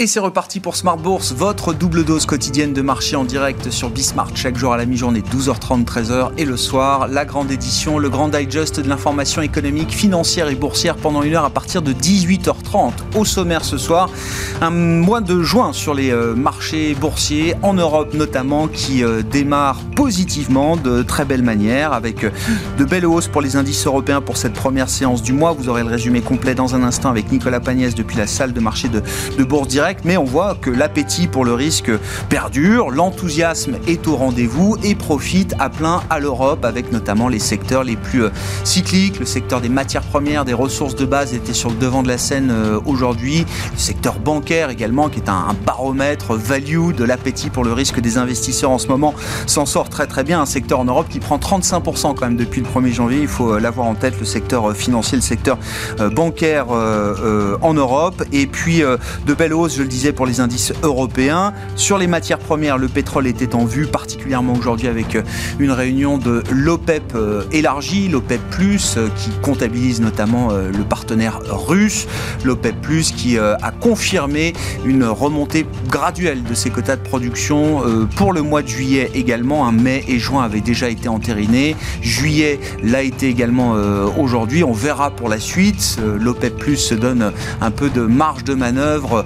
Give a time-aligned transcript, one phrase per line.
[0.00, 3.90] Et c'est reparti pour Smart Bourse, votre double dose quotidienne de marché en direct sur
[3.90, 8.08] Bismart chaque jour à la mi-journée 12h30 13h et le soir la grande édition, le
[8.08, 12.92] grand digest de l'information économique, financière et boursière pendant une heure à partir de 18h30.
[13.16, 14.08] Au sommaire ce soir,
[14.60, 19.80] un mois de juin sur les euh, marchés boursiers en Europe notamment qui euh, démarre
[19.96, 22.30] positivement de très belle manière avec euh,
[22.78, 25.50] de belles hausses pour les indices européens pour cette première séance du mois.
[25.58, 28.60] Vous aurez le résumé complet dans un instant avec Nicolas Pagnès depuis la salle de
[28.60, 29.02] marché de,
[29.36, 31.90] de Bourse Direct mais on voit que l'appétit pour le risque
[32.28, 37.84] perdure, l'enthousiasme est au rendez-vous et profite à plein à l'Europe avec notamment les secteurs
[37.84, 38.30] les plus euh,
[38.64, 39.18] cycliques.
[39.18, 42.18] Le secteur des matières premières, des ressources de base était sur le devant de la
[42.18, 43.46] scène euh, aujourd'hui.
[43.72, 48.18] Le secteur bancaire également, qui est un baromètre value de l'appétit pour le risque des
[48.18, 49.14] investisseurs en ce moment,
[49.46, 50.42] s'en sort très très bien.
[50.42, 53.20] Un secteur en Europe qui prend 35% quand même depuis le 1er janvier.
[53.22, 55.56] Il faut euh, l'avoir en tête, le secteur financier, le secteur
[56.12, 58.22] bancaire en Europe.
[58.32, 61.54] Et puis de belles hausses je le disais, pour les indices européens.
[61.76, 65.22] Sur les matières premières, le pétrole était en vue, particulièrement aujourd'hui avec euh,
[65.60, 72.08] une réunion de l'OPEP euh, élargie, l'OPEP euh, qui comptabilise notamment le partenaire russe,
[72.44, 72.74] l'OPEP
[73.16, 74.52] qui a confirmé
[74.84, 77.82] une remontée graduelle de ses quotas de production
[78.16, 79.70] pour le mois de juillet également.
[79.72, 81.76] Mai et juin avaient déjà été entérinés.
[82.00, 83.74] Juillet l'a été également
[84.18, 84.64] aujourd'hui.
[84.64, 85.98] On verra pour la suite.
[86.18, 89.24] L'OPEP se donne un peu de marge de manœuvre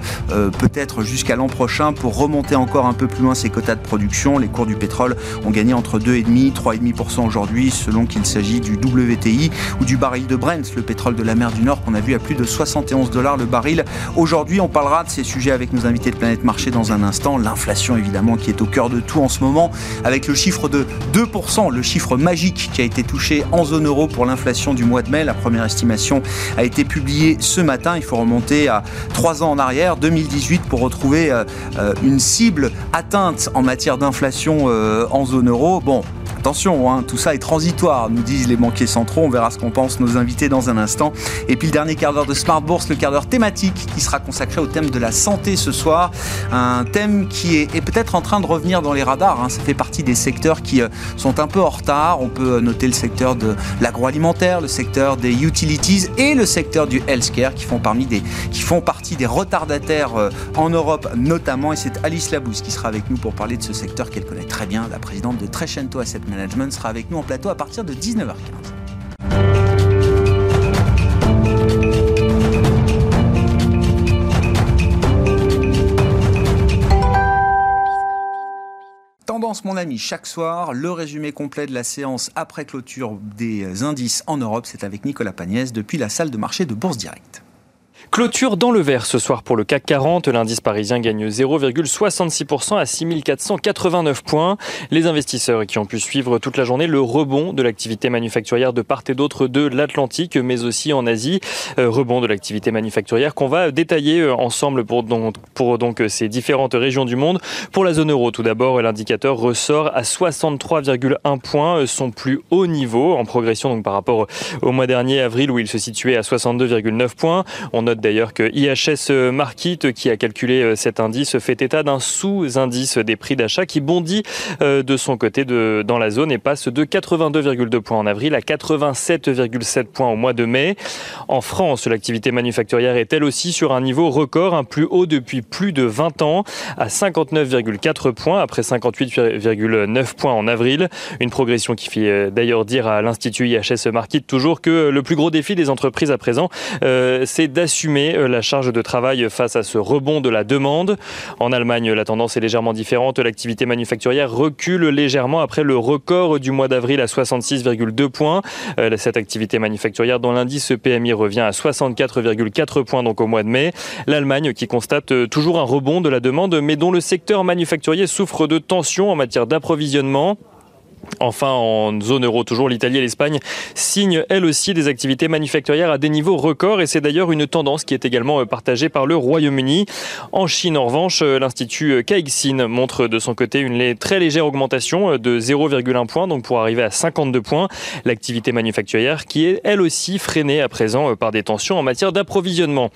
[0.49, 4.37] peut-être jusqu'à l'an prochain pour remonter encore un peu plus loin ses quotas de production.
[4.37, 8.73] Les cours du pétrole ont gagné entre 2,5 et 3,5% aujourd'hui selon qu'il s'agit du
[8.73, 11.99] WTI ou du baril de Brent, le pétrole de la mer du Nord qu'on a
[11.99, 13.85] vu à plus de 71 dollars le baril.
[14.15, 17.37] Aujourd'hui, on parlera de ces sujets avec nos invités de Planète Marché dans un instant.
[17.37, 19.71] L'inflation évidemment qui est au cœur de tout en ce moment
[20.03, 24.07] avec le chiffre de 2%, le chiffre magique qui a été touché en zone euro
[24.07, 25.23] pour l'inflation du mois de mai.
[25.23, 26.21] La première estimation
[26.57, 27.95] a été publiée ce matin.
[27.95, 28.83] Il faut remonter à
[29.13, 30.32] 3 ans en arrière, 2010
[30.69, 31.43] pour retrouver euh,
[31.77, 35.79] euh, une cible atteinte en matière d'inflation euh, en zone euro.
[35.79, 36.01] Bon,
[36.43, 39.21] Attention, hein, tout ça est transitoire, nous disent les banquiers centraux.
[39.21, 41.13] On verra ce qu'en pensent nos invités dans un instant.
[41.47, 44.19] Et puis le dernier quart d'heure de Smart Bourse, le quart d'heure thématique qui sera
[44.19, 46.11] consacré au thème de la santé ce soir.
[46.51, 49.41] Un thème qui est, peut-être en train de revenir dans les radars.
[49.41, 49.47] Hein.
[49.47, 52.21] Ça fait partie des secteurs qui euh, sont un peu en retard.
[52.21, 57.01] On peut noter le secteur de l'agroalimentaire, le secteur des utilities et le secteur du
[57.07, 58.21] healthcare qui font, parmi des,
[58.51, 61.71] qui font partie des retardataires euh, en Europe notamment.
[61.71, 64.43] Et c'est Alice Labousse qui sera avec nous pour parler de ce secteur qu'elle connaît
[64.43, 66.32] très bien, la présidente de Trecento Asset Management
[66.71, 68.33] sera avec nous en plateau à partir de 19h15.
[79.25, 84.23] Tendance, mon ami, chaque soir, le résumé complet de la séance après clôture des indices
[84.27, 87.43] en Europe, c'est avec Nicolas Pagnès depuis la salle de marché de Bourse Directe.
[88.13, 90.27] Clôture dans le vert ce soir pour le CAC 40.
[90.27, 94.57] L'indice parisien gagne 0,66% à 6489 points.
[94.91, 98.83] Les investisseurs qui ont pu suivre toute la journée le rebond de l'activité manufacturière de
[98.83, 101.39] part et d'autre de l'Atlantique, mais aussi en Asie.
[101.79, 106.29] Euh, rebond de l'activité manufacturière qu'on va détailler euh, ensemble pour donc, pour donc ces
[106.29, 107.39] différentes régions du monde.
[107.71, 112.67] Pour la zone euro, tout d'abord, l'indicateur ressort à 63,1 points, euh, son plus haut
[112.67, 114.27] niveau en progression donc par rapport
[114.61, 117.43] au mois dernier, avril, où il se situait à 62,9 points.
[117.71, 121.99] On note d'ailleurs que IHS Market, qui a calculé euh, cet indice, fait état d'un
[121.99, 124.23] sous-indice des prix d'achat qui bondit
[124.61, 128.39] euh, de son côté dans la zone et passe de 82,2 points en avril à
[128.39, 130.75] 87,7 points au mois de mai.
[131.29, 135.41] En France, l'activité manufacturière est elle aussi sur un niveau record, un plus haut depuis
[135.41, 136.43] plus de 20 ans,
[136.77, 140.89] à 59,4 points après 58,9 points en avril.
[141.21, 145.15] Une progression qui fait euh, d'ailleurs dire à l'Institut IHS Market toujours que le plus
[145.15, 146.49] gros défi des entreprises à présent,
[146.81, 150.97] c'est d'assumer euh, la charge de travail face à ce rebond de la demande.
[151.39, 153.19] En Allemagne, la tendance est légèrement différente.
[153.19, 158.41] L'activité manufacturière recule légèrement après le record du mois d'avril à 66,2 points.
[158.79, 163.49] Euh, cette activité manufacturière dont l'indice PMI revient à 64,4 points donc au mois de
[163.49, 163.71] mai.
[164.07, 168.07] L'Allemagne qui constate euh, toujours un rebond de la demande mais dont le secteur manufacturier
[168.07, 170.37] souffre de tensions en matière d'approvisionnement.
[171.19, 173.39] Enfin, en zone euro, toujours l'Italie et l'Espagne
[173.75, 177.83] signent elles aussi des activités manufacturières à des niveaux records et c'est d'ailleurs une tendance
[177.83, 179.85] qui est également euh, partagée par le Royaume-Uni.
[180.31, 185.13] En Chine, en revanche, euh, l'Institut Caixin montre de son côté une très légère augmentation
[185.13, 187.67] euh, de 0,1 point, donc pour arriver à 52 points.
[188.05, 192.89] L'activité manufacturière qui est elle aussi freinée à présent par des tensions en matière d'approvisionnement.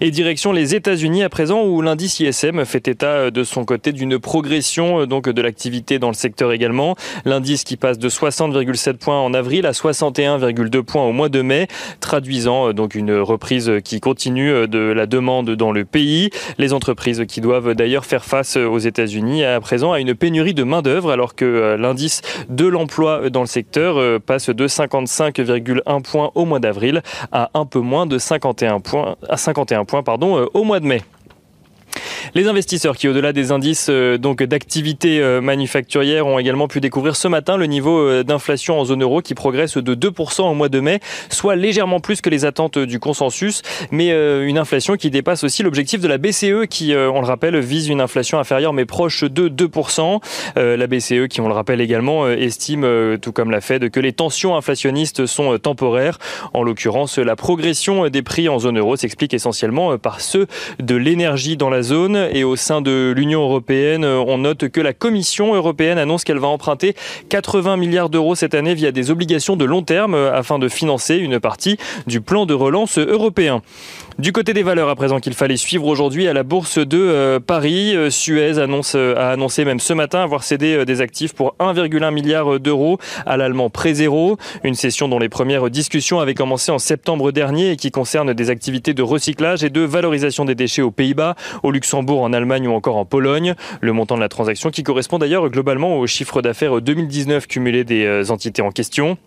[0.00, 4.18] Et direction les États-Unis à présent où l'indice ISM fait état de son côté d'une
[4.18, 6.96] progression donc de l'activité dans le secteur également.
[7.46, 11.68] Qui passe de 60,7 points en avril à 61,2 points au mois de mai,
[12.00, 16.30] traduisant euh, donc une reprise qui continue euh, de la demande dans le pays.
[16.58, 20.64] Les entreprises qui doivent d'ailleurs faire face aux États-Unis à présent à une pénurie de
[20.64, 26.44] main-d'œuvre alors que euh, l'indice de l'emploi dans le secteur passe de 55,1 points au
[26.44, 30.80] mois d'avril à un peu moins de 51 points à 51 points pardon au mois
[30.80, 31.02] de mai.
[32.34, 37.16] Les investisseurs qui, au-delà des indices euh, donc d'activité euh, manufacturière, ont également pu découvrir
[37.16, 40.68] ce matin le niveau euh, d'inflation en zone euro qui progresse de 2% au mois
[40.68, 41.00] de mai,
[41.30, 46.00] soit légèrement plus que les attentes du consensus, mais une inflation qui dépasse aussi l'objectif
[46.00, 50.20] de la BCE qui, on le rappelle, vise une inflation inférieure mais proche de 2%.
[50.56, 54.56] La BCE qui, on le rappelle également, estime, tout comme la Fed, que les tensions
[54.56, 56.18] inflationnistes sont temporaires.
[56.54, 60.46] En l'occurrence, la progression des prix en zone euro s'explique essentiellement par ceux
[60.80, 64.92] de l'énergie dans la zone et au sein de l'Union européenne, on note que la
[64.92, 66.94] Commission européenne annonce qu'elle va emprunter
[67.28, 71.40] 80 milliards d'euros cette année via des obligations de long terme afin de financer une
[71.40, 73.62] partie du plan de relance européen.
[74.18, 77.38] Du côté des valeurs, à présent qu'il fallait suivre aujourd'hui à la bourse de euh,
[77.38, 81.54] Paris, euh, Suez annonce, euh, a annoncé même ce matin avoir cédé des actifs pour
[81.60, 84.38] 1,1 milliard d'euros à l'allemand Prézéro.
[84.64, 88.48] Une session dont les premières discussions avaient commencé en septembre dernier et qui concerne des
[88.48, 92.72] activités de recyclage et de valorisation des déchets aux Pays-Bas, au Luxembourg, en Allemagne ou
[92.72, 93.54] encore en Pologne.
[93.80, 98.30] Le montant de la transaction qui correspond d'ailleurs globalement au chiffre d'affaires 2019 cumulé des
[98.30, 99.18] entités en question.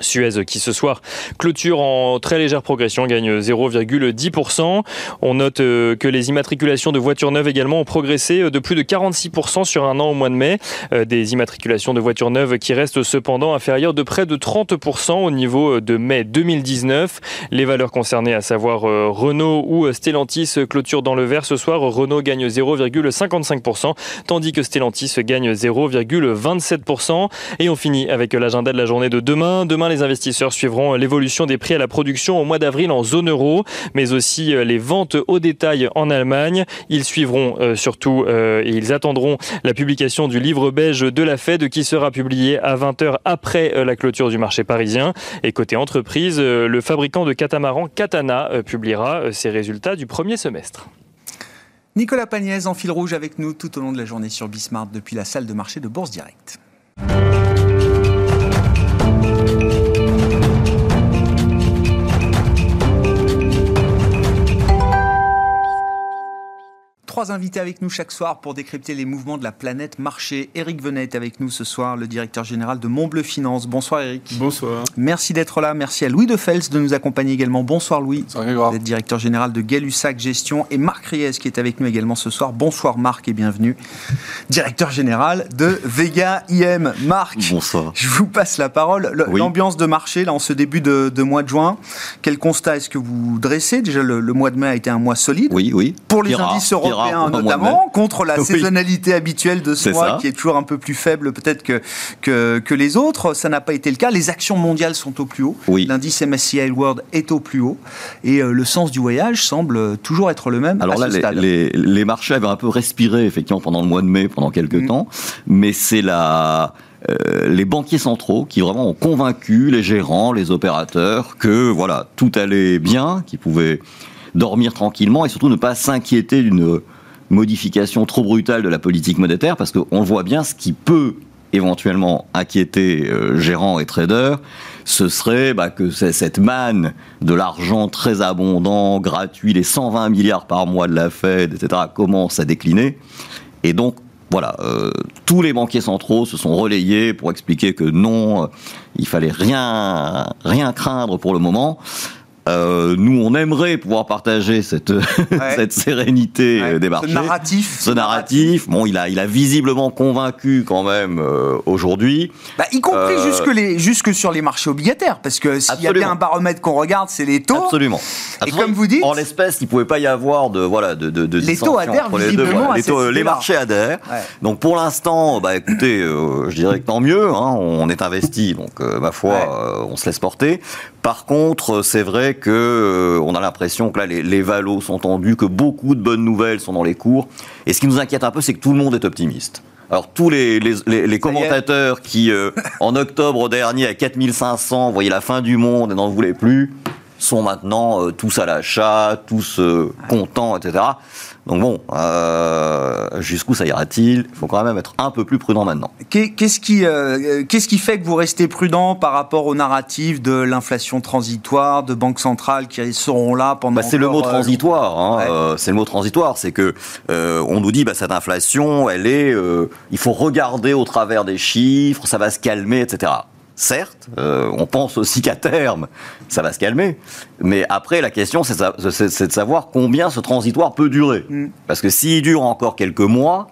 [0.00, 1.00] Suez qui ce soir
[1.38, 4.82] clôture en très légère progression, gagne 0,10%.
[5.22, 8.74] On note euh, que les immatriculations de voitures neuves également ont progressé euh, de plus
[8.74, 10.58] de 46% sur un an au mois de mai.
[10.92, 15.30] Euh, des immatriculations de voitures neuves qui restent cependant inférieures de près de 30% au
[15.30, 17.20] niveau de mai 2019.
[17.50, 21.80] Les valeurs concernées, à savoir Renault ou Stellantis, clôturent dans le vert ce soir.
[21.80, 23.94] Renault gagne 0,55%,
[24.26, 27.28] tandis que Stellantis gagne 0,27%.
[27.58, 29.66] Et on finit avec l'agenda de la journée de demain.
[29.66, 33.30] Demain, les investisseurs suivront l'évolution des prix à la production au mois d'avril en zone
[33.30, 33.64] euro,
[33.94, 36.64] mais aussi euh, les ventes au détail en Allemagne.
[36.88, 41.36] Ils suivront euh, surtout euh, et ils attendront la publication du livre belge de la
[41.36, 45.12] Fed qui sera publié à 20h après la clôture du marché parisien.
[45.42, 50.88] Et côté entreprise, le fabricant de catamarans Katana publiera ses résultats du premier semestre.
[51.96, 54.90] Nicolas Pagnès en fil rouge avec nous tout au long de la journée sur Bismarck
[54.90, 56.10] depuis la salle de marché de Bourse
[59.24, 59.83] Direct.
[67.14, 70.50] Trois invités avec nous chaque soir pour décrypter les mouvements de la planète marché.
[70.56, 73.68] Eric Venet est avec nous ce soir, le directeur général de Montbleu Finance.
[73.68, 74.34] Bonsoir Eric.
[74.36, 74.82] Bonsoir.
[74.96, 75.74] Merci d'être là.
[75.74, 77.62] Merci à Louis de Fels de nous accompagner également.
[77.62, 78.24] Bonsoir Louis.
[78.34, 80.66] Bonsoir Vous êtes directeur général de Gay-Lussac Gestion.
[80.72, 82.52] Et Marc Ries qui est avec nous également ce soir.
[82.52, 83.76] Bonsoir Marc et bienvenue.
[84.50, 86.94] Directeur général de Vega IM.
[87.04, 87.38] Marc.
[87.48, 87.92] Bonsoir.
[87.94, 89.24] Je vous passe la parole.
[89.32, 91.76] L'ambiance de marché là en ce début de, mois de juin.
[92.22, 93.82] Quel constat est-ce que vous dressez?
[93.82, 95.52] Déjà le, mois de mai a été un mois solide.
[95.54, 95.94] Oui, oui.
[96.08, 100.56] Pour les indices européens notamment, contre la saisonnalité habituelle de ce mois qui est toujours
[100.56, 103.34] un peu plus faible peut-être que, que, les autres.
[103.34, 104.10] Ça n'a pas été le cas.
[104.10, 105.56] Les actions mondiales sont au plus haut.
[105.68, 107.78] L'indice MSCI World est au plus haut.
[108.22, 110.80] Et euh, le sens du voyage semble toujours être le même.
[110.82, 114.50] Alors là, Les, marchés avaient un peu respiré effectivement pendant le mois de mai, pendant
[114.50, 114.86] quelques mm.
[114.86, 115.08] temps.
[115.46, 116.74] Mais c'est la...
[117.10, 122.32] Euh, les banquiers centraux qui vraiment ont convaincu les gérants, les opérateurs que voilà tout
[122.34, 123.80] allait bien, qu'ils pouvaient
[124.34, 126.80] dormir tranquillement et surtout ne pas s'inquiéter d'une
[127.34, 131.14] modification trop brutale de la politique monétaire, parce qu'on voit bien ce qui peut
[131.52, 134.38] éventuellement inquiéter euh, gérants et traders,
[134.84, 140.66] ce serait bah, que cette manne de l'argent très abondant, gratuit, les 120 milliards par
[140.66, 142.98] mois de la Fed, etc., commence à décliner.
[143.62, 143.96] Et donc,
[144.30, 144.90] voilà, euh,
[145.26, 148.46] tous les banquiers centraux se sont relayés pour expliquer que non, euh,
[148.96, 151.78] il fallait rien, rien craindre pour le moment.
[152.46, 154.92] Euh, nous, on aimerait pouvoir partager cette,
[155.56, 156.78] cette sérénité Ouais.
[156.78, 157.08] des marchés.
[157.08, 157.76] Ce narratif.
[157.80, 162.30] Ce narratif, bon, il a, il a visiblement convaincu quand même euh, aujourd'hui.
[162.58, 165.86] Bah, y compris Euh, jusque, les, jusque sur les marchés obligataires, parce que s'il y
[165.86, 167.64] a bien un baromètre qu'on regarde, c'est les taux.
[167.64, 168.00] Absolument.
[168.46, 171.24] Et comme vous dites- en l'espèce, il pouvait pas y avoir de voilà de, de,
[171.26, 172.24] de Les taux adhèrent les deux.
[172.42, 173.24] visiblement à les, taux- les idée-là.
[173.24, 173.98] marchés adhèrent.
[174.10, 174.18] Ouais.
[174.42, 177.28] Donc pour l'instant, bah écoutez, euh, je dirais que tant mieux.
[177.30, 180.60] hein, on est investi, donc euh, ma foi, euh, on se laisse porter.
[181.04, 184.98] Par contre, c'est vrai que euh, on a l'impression que là, les, les valos sont
[184.98, 187.28] tendus, que beaucoup de bonnes nouvelles sont dans les cours.
[187.66, 189.62] Et ce qui nous inquiète un peu, c'est que tout le monde est optimiste.
[189.90, 195.10] Alors tous les, les, les- les commentateurs qui, euh, en octobre dernier, à 4500, voyaient
[195.10, 196.72] la fin du monde et n'en voulaient plus,
[197.18, 200.84] sont maintenant euh, tous à l'achat, tous euh, contents, etc.
[201.46, 204.26] Donc bon, euh, jusqu'où ça ira-t-il?
[204.30, 205.90] Il faut quand même être un peu plus prudent maintenant.
[206.08, 210.22] Qu'est- Qu'est-ce qui, euh, qu'est-ce qui fait que vous restez prudent par rapport au narratif
[210.22, 213.76] de l'inflation transitoire, de banques centrales qui seront là pendant.
[213.76, 214.98] Bah, c'est le mot euh, transitoire.
[214.98, 215.30] hein, ouais.
[215.30, 216.38] euh, c'est le mot transitoire.
[216.38, 216.74] C'est que
[217.10, 219.34] on nous dit bah, cette inflation, elle est.
[219.90, 223.12] il faut regarder au travers des chiffres, ça va se calmer, etc.
[223.56, 225.86] Certes, euh, on pense aussi qu'à terme,
[226.28, 226.98] ça va se calmer.
[227.38, 231.24] Mais après, la question, c'est de savoir combien ce transitoire peut durer.
[231.28, 231.46] Mm.
[231.66, 233.48] Parce que s'il dure encore quelques mois,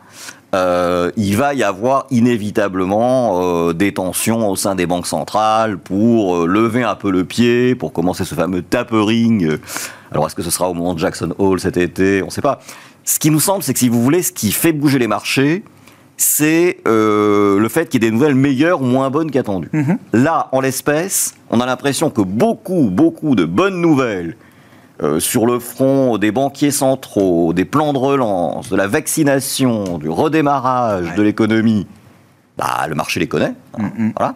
[0.54, 6.36] euh, il va y avoir inévitablement euh, des tensions au sein des banques centrales pour
[6.36, 9.56] euh, lever un peu le pied, pour commencer ce fameux tapering.
[10.10, 12.22] Alors est-ce que ce sera au moment de Jackson Hole cet été?
[12.22, 12.60] On ne sait pas.
[13.04, 15.64] Ce qui nous semble, c'est que si vous voulez, ce qui fait bouger les marchés,
[16.22, 19.68] c'est euh, le fait qu'il y ait des nouvelles meilleures ou moins bonnes qu'attendues.
[19.72, 19.98] Mhm.
[20.12, 24.36] Là, en l'espèce, on a l'impression que beaucoup, beaucoup de bonnes nouvelles
[25.02, 30.08] euh, sur le front des banquiers centraux, des plans de relance, de la vaccination, du
[30.08, 31.16] redémarrage Ouais.
[31.16, 31.86] de l'économie,
[32.58, 33.54] bah, le marché les connaît.
[33.78, 34.12] hein, Mhm.
[34.16, 34.34] voilà.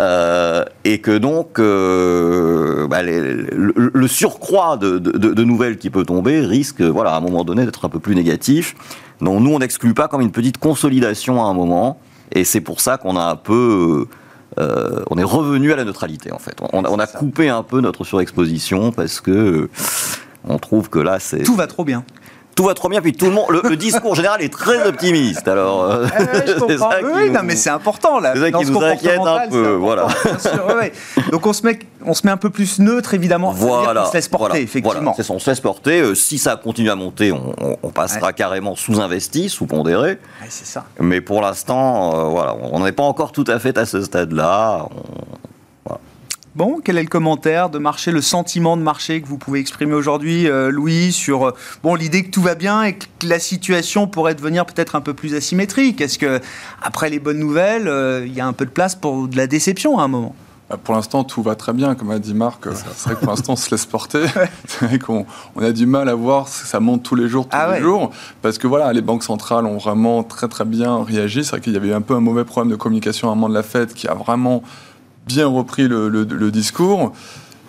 [0.00, 5.78] Euh, et que donc, euh, bah, les- le, le surcroît de, de- de- de nouvelles
[5.78, 8.74] qui peut tomber risque, voilà, à un moment donné, d'être un peu plus négatif.
[9.20, 11.98] Donc, nous, on n'exclut pas comme une petite consolidation à un moment.
[12.32, 14.06] Et c'est pour ça qu'on a un peu.
[14.60, 16.54] euh, on est revenu à la neutralité, en fait.
[16.72, 19.68] On, on a coupé un peu notre surexposition parce que.
[20.46, 22.04] on trouve que là, c'est Tout va trop bien.
[22.54, 25.46] Tout va trop bien, puis tout le monde, le, le discours général est très optimiste.
[25.48, 26.06] Alors, euh,
[26.46, 26.90] je comprends.
[26.90, 28.32] ça Oui, qui oui, nous- non, mais c'est important là.
[28.34, 30.06] c'est ça qui ce nous inquiète un peu, voilà.
[30.38, 30.92] sûr, ouais.
[31.32, 33.50] Donc on se met, on se met un peu plus neutre évidemment.
[33.52, 35.00] Voilà, qu'on se laisse porter voilà, effectivement.
[35.00, 36.00] voilà, c'est ça, on se laisse porter.
[36.00, 40.10] Euh, si ça continue à monter, on, on- on passera carrément sous-investi, sous-pondéré.
[40.12, 40.18] Ouais,
[40.48, 40.84] c'est ça.
[41.00, 44.86] Mais pour l'instant, euh, voilà, on n'est pas encore tout à fait à ce stade-là.
[44.90, 44.94] On-
[46.56, 49.94] Bon, quel est le commentaire de marché, le sentiment de marché que vous pouvez exprimer
[49.94, 54.06] aujourd'hui, euh, Louis, sur euh, bon l'idée que tout va bien et que la situation
[54.06, 56.00] pourrait devenir peut-être un peu plus asymétrique?
[56.00, 56.40] Est-ce que
[56.80, 59.48] après les bonnes nouvelles, euh, il y a un peu de place pour de la
[59.48, 60.36] déception à un moment?
[60.70, 62.68] Bah, Pour l'instant, tout va très bien, comme a dit Marc.
[62.72, 64.24] C'est vrai que pour l'instant, on se laisse porter.
[64.68, 67.48] C'est vrai qu'on on a du mal à voir si ça monte tous les jours,
[67.48, 67.80] tous Ah les ouais.
[67.80, 68.12] jours.
[68.42, 71.42] Parce que voilà, les banques centrales ont vraiment très très bien réagi.
[71.42, 73.48] C'est vrai qu'il y avait un peu un mauvais problème de communication à un moment
[73.48, 74.62] de la Fed qui a vraiment
[75.26, 77.12] bien repris le, le- le discours.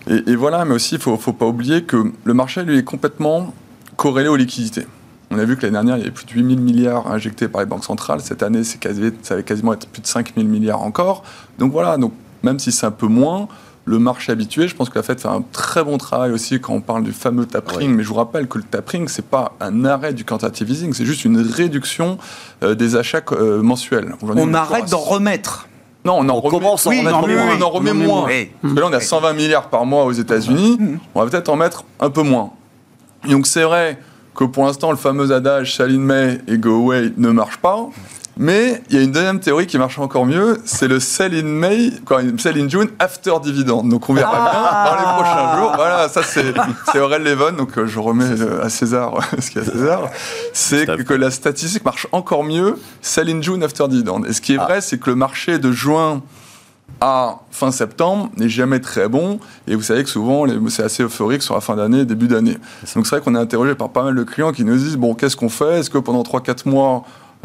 [0.10, 2.78] Et, et voilà, mais aussi, il ne faut, faut pas oublier que le marché, lui,
[2.78, 3.54] est complètement
[3.98, 4.86] corrélé aux liquidités.
[5.32, 7.48] On a vu que l'année dernière, il y avait plus de 8 000 milliards injectés
[7.48, 8.22] par les banques centrales.
[8.22, 11.24] Cette année, c'est quasi, ça va quasiment être plus de 5 000 milliards encore.
[11.58, 13.48] Donc voilà, donc, même si c'est un peu moins,
[13.86, 16.74] le marché habitué, je pense que la Fed fait un très bon travail aussi quand
[16.74, 17.90] on parle du fameux tapering.
[17.96, 21.06] Mais je vous rappelle que le tapering, c'est pas un arrêt du quantitative easing, c'est
[21.06, 22.18] juste une réduction
[22.64, 24.14] euh, des achats euh, mensuels.
[24.22, 25.68] On arrête d'en remettre.
[26.06, 27.58] Non, on en On remet- commence à en Oui, on en remet, moins.
[27.58, 28.26] on en remet moins.
[28.28, 28.52] Oui.
[28.62, 30.78] Parce que là, on a 120 milliards par mois aux États-Unis.
[31.16, 32.52] On va peut-être en mettre un peu moins.
[33.28, 33.98] Donc, c'est vrai
[34.36, 37.88] que pour l'instant, le fameux adage sell in May et go away ne marche pas.
[38.38, 41.44] Mais il y a une deuxième théorie qui marche encore mieux, c'est le sell in
[41.44, 43.84] May, quoi, sell in June after dividend.
[43.84, 44.84] Donc on verra Ah.
[44.84, 45.72] bien dans les prochains jours.
[45.76, 49.66] Voilà, ça c'est Aurel Levon, donc euh, je remets euh, à César ce qu'il y
[49.66, 50.02] a à César.
[50.54, 54.24] C'est que, la statistique marche encore mieux, sell in June after dividend.
[54.26, 54.66] Et ce qui est Ah.
[54.66, 56.22] vrai, c'est que le marché de juin
[57.02, 59.40] à fin septembre n'est jamais très bon.
[59.68, 62.58] Et vous savez que souvent, c'est assez euphorique sur la fin d'année, début d'année.
[62.96, 65.14] Donc c'est vrai qu'on est interrogé par pas mal de clients qui nous disent, bon,
[65.14, 65.80] qu'est-ce qu'on fait?
[65.80, 67.04] Est-ce que pendant 3-4 mois,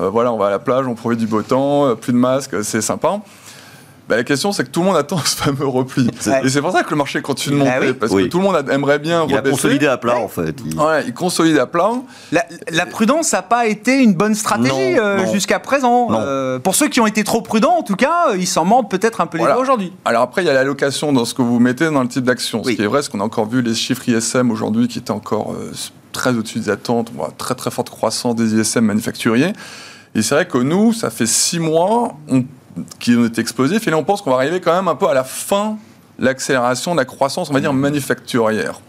[0.08, 2.54] voilà, on va à la plage, on profite du beau temps, euh, plus de masques,
[2.54, 3.20] euh, c'est sympa
[4.08, 6.08] Bah, la question, c'est que tout le monde attend ce fameux repli.
[6.26, 6.40] Ouais.
[6.44, 7.92] Et c'est pour ça que le marché continue de Bah monter, oui.
[7.94, 8.24] parce Oui.
[8.24, 9.52] que tout le monde a- aimerait bien Il a rebaisser.
[9.52, 10.56] consolidé à plat, en fait.
[10.66, 11.90] Il- Ouais, il consolide à plat.
[12.32, 16.08] La, la prudence n'a pas été une bonne stratégie euh, jusqu'à présent.
[16.10, 18.90] Euh, pour ceux qui ont été trop prudents, en tout cas, euh, ils s'en mordent
[18.90, 19.54] peut-être un peu les Voilà.
[19.54, 19.92] doigts aujourd'hui.
[20.04, 22.62] Alors après, il y a l'allocation dans ce que vous mettez dans le type d'action.
[22.64, 22.72] Oui.
[22.72, 25.12] Ce qui est vrai, c'est qu'on a encore vu les chiffres ISM aujourd'hui qui étaient
[25.12, 25.70] encore euh,
[26.10, 27.12] très au-dessus des attentes.
[27.14, 29.52] On voit très très forte croissance des ISM manufacturiers.
[30.14, 32.44] Et c'est vrai que nous, ça fait six mois on-
[32.98, 33.86] qui ont été explosifs.
[33.86, 35.76] Et là, on pense qu'on va arriver quand même un peu à la fin
[36.18, 38.80] l'accélération de la croissance, on va dire, manufacturière.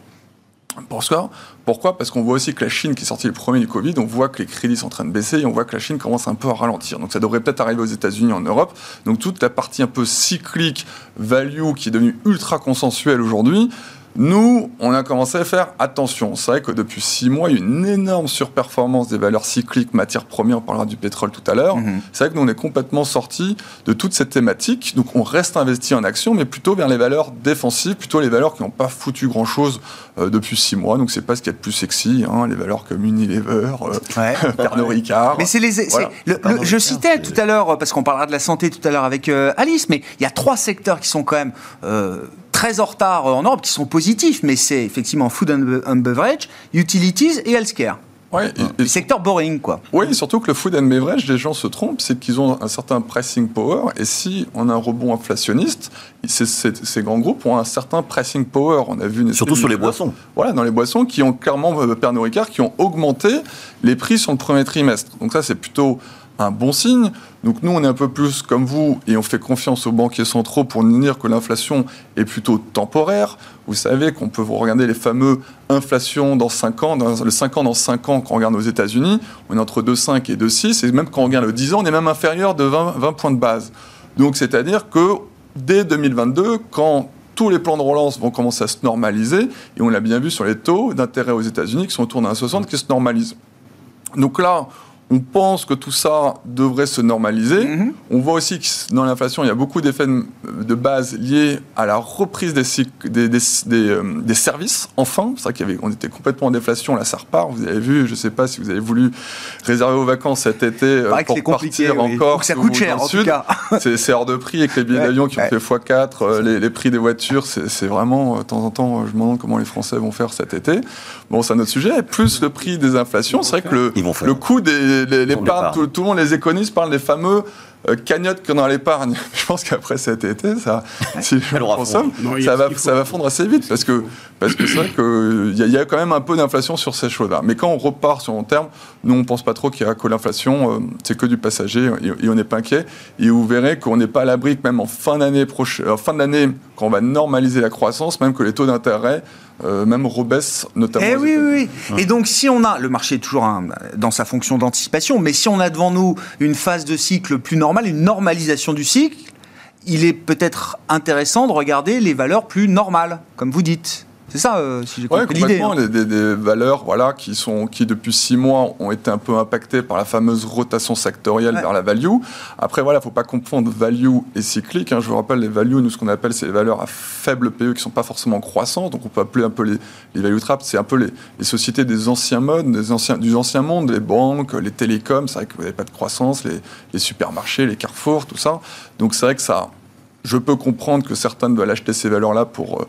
[0.88, 1.30] Pourquoi?
[1.66, 1.98] Pourquoi?
[1.98, 4.06] Parce qu'on voit aussi que la Chine, qui est sortie le premier du Covid, on
[4.06, 5.98] voit que les crédits sont en train de baisser et on voit que la Chine
[5.98, 6.98] commence un peu à ralentir.
[6.98, 8.78] Donc ça devrait peut-être arriver aux États-Unis, en Europe.
[9.06, 10.86] Donc toute la partie un peu cyclique,
[11.18, 13.70] value, qui est devenue ultra consensuelle aujourd'hui,
[14.16, 16.36] nous, on a commencé à faire attention.
[16.36, 19.94] C'est vrai que depuis six mois, il y a une énorme surperformance des valeurs cycliques,
[19.94, 21.78] matières premières, on parlera du pétrole tout à l'heure.
[21.78, 22.02] Mhm.
[22.12, 24.94] C'est vrai que nous, on est complètement sorti de toute cette thématique.
[24.96, 28.56] Donc, on reste investi en actions, mais plutôt vers les valeurs défensives, plutôt les valeurs
[28.56, 29.80] qui n'ont pas foutu grand-chose
[30.20, 30.98] euh, depuis six mois.
[30.98, 33.68] Donc, c'est pas ce qu'il y a de plus sexy, hein, les valeurs comme Unilever,
[33.82, 34.34] euh, Ouais.
[34.58, 35.36] Pernod Ricard.
[35.38, 35.72] Mais c'est les.
[35.72, 36.10] c'est- Voilà.
[36.26, 38.92] le- le- je citais tout à l'heure, parce qu'on parlera de la santé tout à
[38.92, 41.54] l'heure avec euh, Alice, mais il y a trois secteurs qui sont quand même
[41.84, 45.82] euh, très en retard en Europe, qui sont positifs, mais c'est effectivement food and, be-
[45.88, 47.98] and beverage, utilities et healthcare.
[48.32, 49.82] Ouais, et- secteur boring, quoi.
[49.92, 52.68] Oui, surtout que le food and beverage, les gens se trompent, c'est qu'ils ont un
[52.70, 53.92] certain pricing power.
[53.98, 55.92] Et si on a un rebond inflationniste,
[56.26, 58.84] ces grands groupes ont un certain pricing power.
[58.88, 60.14] On a vu une Surtout sur les boissons.
[60.36, 63.28] Voilà, dans les boissons qui ont clairement, euh, Pernod Ricard, qui ont augmenté
[63.84, 65.12] les prix sur le premier trimestre.
[65.20, 66.00] Donc ça, c'est plutôt
[66.40, 67.12] un bon signe.
[67.44, 70.26] Donc nous, on est un peu plus comme vous et on fait confiance aux banquiers
[70.26, 71.86] centraux pour nous dire que l'inflation
[72.16, 73.38] est plutôt temporaire.
[73.68, 77.74] Vous savez qu'on peut regarder les fameux inflations dans 5 ans, le 5 ans dans
[77.74, 79.20] 5 ans, quand on regarde aux États-Unis,
[79.50, 81.86] on est entre 2,5 et 2,6 et même quand on regarde le 10 ans, on
[81.86, 83.72] est même inférieur de 20, 20 points de base.
[84.18, 85.16] Donc c'est-à-dire que
[85.56, 89.48] dès 2022, quand tous les plans de relance vont commencer à se normaliser,
[89.78, 92.36] et on l'a bien vu sur les taux d'intérêt aux États-Unis qui sont autour d'un
[92.36, 93.36] 60 qui se normalisent.
[94.16, 94.68] Donc là,
[95.14, 97.66] on pense que tout ça devrait se normaliser.
[97.66, 97.94] Mhm.
[98.10, 98.66] On voit aussi que
[98.96, 103.10] dans l'inflation, il y a beaucoup d'effets de base liés à la reprise des, cycles-
[103.10, 104.88] des, des- des, euh, des services.
[104.96, 107.50] Enfin, c'est vrai qu'on était complètement en déflation, là ça repart.
[107.52, 109.12] Vous avez vu, je ne sais pas si vous avez voulu
[109.66, 112.16] réserver vos vacances cet été euh, que pour partir oui.
[112.16, 112.40] encore.
[112.40, 113.26] Que ça coûte cher, en tout sud.
[113.26, 113.46] cas.
[113.80, 115.50] C'est c'est hors de prix avec les billets Ouais, d'avion qui ont ouais.
[115.50, 118.70] fait x4, euh, les, les prix des voitures, c'est c'est vraiment, euh, de temps en
[118.72, 120.80] temps, euh, je me demande comment les Français vont faire cet été.
[121.30, 121.98] Bon, c'est un autre sujet.
[122.00, 124.28] Et plus le prix des inflations, c'est vrai que le, Ils vont faire.
[124.28, 125.26] le coût des les-
[125.74, 127.44] tout, tout le monde, les économistes parlent des fameux
[127.90, 129.16] euh, cagnottes qu'on a à l'épargne.
[129.34, 130.84] Je pense qu'après cet été, ça,
[131.20, 131.40] si
[132.22, 134.04] Non, y a ça, va, ça fondre assez vite parce que
[134.40, 136.78] parce que c'est vrai qu'il y, a- il y a quand même un peu d'inflation
[136.78, 137.42] sur ces choses-là.
[137.44, 138.68] Mais quand on repart sur long terme,
[139.04, 141.90] nous on pense pas trop qu'il y a que l'inflation, euh, c'est que du passager
[142.04, 142.86] et, et on n'est pas inquiet.
[143.20, 145.98] Et vous verrez qu'on n'est pas à l'abri que même en fin d'année prochaine, en
[145.98, 149.24] fin d'année, quand on va normaliser la croissance, même que les taux d'intérêt
[149.64, 151.06] euh, même rebaissent notamment.
[151.10, 152.02] Eh oui, oui, oui.
[152.02, 155.34] Et donc, si on a, le marché est toujours un- dans sa fonction d'anticipation, mais
[155.34, 159.18] si on a devant nous une phase de cycle plus normale, une normalisation du cycle,
[159.88, 164.06] il est peut-être intéressant de regarder les valeurs plus normales, comme vous dites.
[164.32, 165.60] C'est ça, euh, si j'ai Ouais, compris l'idée.
[165.60, 165.72] complètement.
[165.74, 165.88] hein.
[165.88, 169.82] Des, des valeurs voilà, qui, sont, qui, depuis six mois, ont été un peu impactées
[169.82, 171.62] par la fameuse rotation sectorielle Ouais.
[171.62, 172.08] vers la value.
[172.58, 174.94] Après, voilà, il ne faut pas confondre value et cyclique.
[174.94, 175.02] hein.
[175.02, 177.66] Je vous rappelle, les values, nous, ce qu'on appelle, c'est les valeurs à faible PE
[177.74, 178.94] qui ne sont pas forcément croissantes.
[178.94, 179.78] Donc, on peut appeler un peu les,
[180.16, 180.64] les value traps.
[180.66, 184.00] C'est un peu les, les sociétés des anciens modes, des anciens, du ancien monde, les
[184.00, 185.28] banques, les télécoms.
[185.28, 186.62] C'est vrai que vous n'avez pas de croissance, les,
[186.94, 188.62] les supermarchés, les carrefours, tout ça.
[188.98, 189.68] Donc, c'est vrai que ça.
[190.24, 192.82] Je peux comprendre que certaines doivent acheter ces valeurs-là pour.
[192.82, 192.88] euh,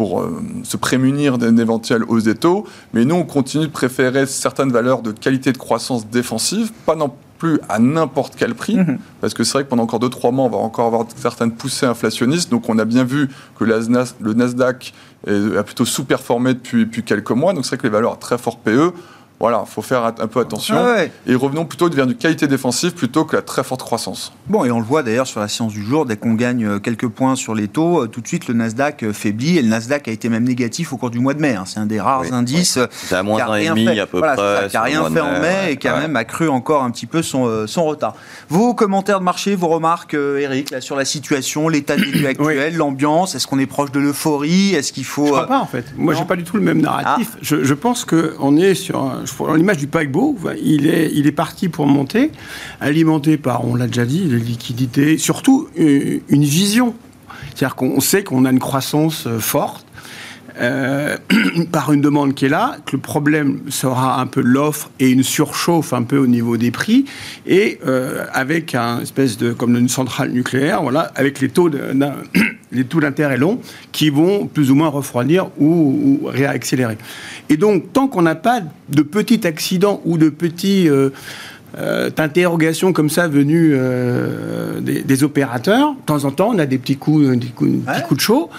[0.00, 2.66] pour euh, se prémunir d'une éventuelle hausse des taux.
[2.94, 7.12] Mais nous, on continue de préférer certaines valeurs de qualité de croissance défensive, pas non
[7.36, 8.98] plus à n'importe quel prix, Mhm.
[9.20, 11.84] parce que c'est vrai que pendant encore 2-3 mois, on va encore avoir certaines poussées
[11.84, 12.50] inflationnistes.
[12.50, 14.94] Donc on a bien vu que le Nasdaq
[15.28, 17.52] a plutôt sous-performé depuis, depuis quelques mois.
[17.52, 18.92] Donc c'est vrai que les valeurs à très fort PE,
[19.40, 20.76] voilà, il faut faire un peu attention.
[20.78, 21.12] Ah ouais.
[21.26, 24.32] Et revenons plutôt vers du qualité défensive plutôt que la très forte croissance.
[24.48, 26.78] Bon, et on le voit d'ailleurs sur la séance du jour, dès qu'on gagne euh,
[26.78, 29.68] quelques points sur les taux, euh, tout de suite le Nasdaq euh, faiblit, et le
[29.68, 31.54] Nasdaq a été même négatif au cours du mois de mai.
[31.54, 31.64] hein.
[31.66, 33.86] C'est un des rares Oui, indices C'est à qui moins a d'un et rien demi
[33.86, 33.98] fait.
[34.00, 34.42] à peu Voilà, près.
[34.44, 35.72] ça, qui a sur le rien fait en mai ouais.
[35.72, 38.14] et qui a même accru encore un petit peu son, son retard.
[38.50, 42.76] Vos commentaires de marché, vos remarques, Eric, là, sur la situation, l'état des lieux actuel,
[42.76, 44.74] l'ambiance, est-ce qu'on est proche de l'euphorie?
[44.74, 45.24] Est-ce qu'il faut...
[45.26, 45.86] Je crois pas en fait.
[45.96, 47.36] Moi, j'ai pas du tout le même narratif.
[47.40, 49.24] Je, je pense que on est sur un-
[49.56, 50.36] l'image du paquebot.
[50.62, 52.30] Il est, il est parti pour monter,
[52.80, 56.94] alimenté par, on l'a déjà dit, les liquidités, surtout euh, une vision.
[57.54, 59.86] C'est-à-dire qu'on sait qu'on a une croissance euh, forte.
[60.60, 61.16] Euh,
[61.72, 65.22] par une demande qui est là, que le problème sera un peu l'offre et une
[65.22, 67.04] surchauffe un peu au niveau des prix,
[67.46, 71.80] et euh, avec un espèce de, comme une centrale nucléaire, voilà, avec les taux de-
[72.72, 73.60] les taux d'intérêt longs
[73.92, 76.98] qui vont plus ou moins refroidir ou, ou réaccélérer.
[77.48, 81.10] Et donc, tant qu'on n'a pas de petits accidents ou de petits euh,
[81.78, 86.66] euh, interrogations comme ça venues euh, des, des opérateurs, de temps en temps, on a
[86.66, 88.50] des petits coups, des coups, petits coups de chaud.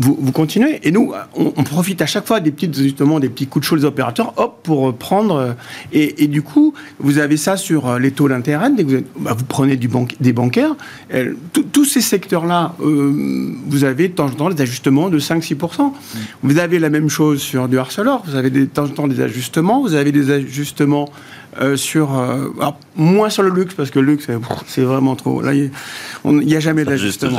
[0.00, 0.80] Vous, vous continuez.
[0.82, 3.68] Et nous, on, on profite à chaque fois des petites, justement, des petits coups de
[3.68, 5.36] chaud des opérateurs, hop, pour prendre.
[5.36, 5.52] euh,
[5.92, 8.70] Et, et du coup, vous avez ça sur euh, les taux d'intérêt.
[8.70, 10.74] dès que Vous, êtes- bah, vous prenez du banque, des bancaires.
[11.14, 15.18] euh, tout- tous ces secteurs-là, euh, vous avez de temps en temps des ajustements de
[15.18, 15.92] 5-6%.
[16.42, 18.22] Vous avez la même chose sur du Arcelor.
[18.26, 19.82] Vous avez de temps en temps des ajustements.
[19.82, 21.08] Vous avez des ajustements
[21.60, 22.16] euh, sur.
[22.18, 24.28] euh, alors, moins sur le luxe, parce que le luxe,
[24.66, 25.42] c'est- vraiment trop.
[25.42, 25.70] Là, il
[26.24, 27.38] n'y a jamais Juste d'ajustement.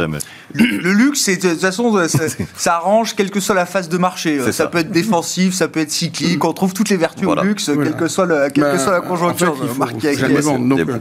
[0.54, 2.24] Le, le luxe, c'est de toute façon, ça,
[2.58, 4.38] ça arrange quelle que soit la phase de marché.
[4.40, 4.68] C'est Ça, ça.
[4.68, 6.44] peut être défensif, ça peut être cyclique.
[6.44, 7.42] On trouve toutes les vertus Voilà.
[7.42, 7.90] au luxe, Voilà.
[7.92, 9.56] quelle que soit, le, quelle Bah, que soit la en conjoncture.
[9.58, 9.68] fait, euh,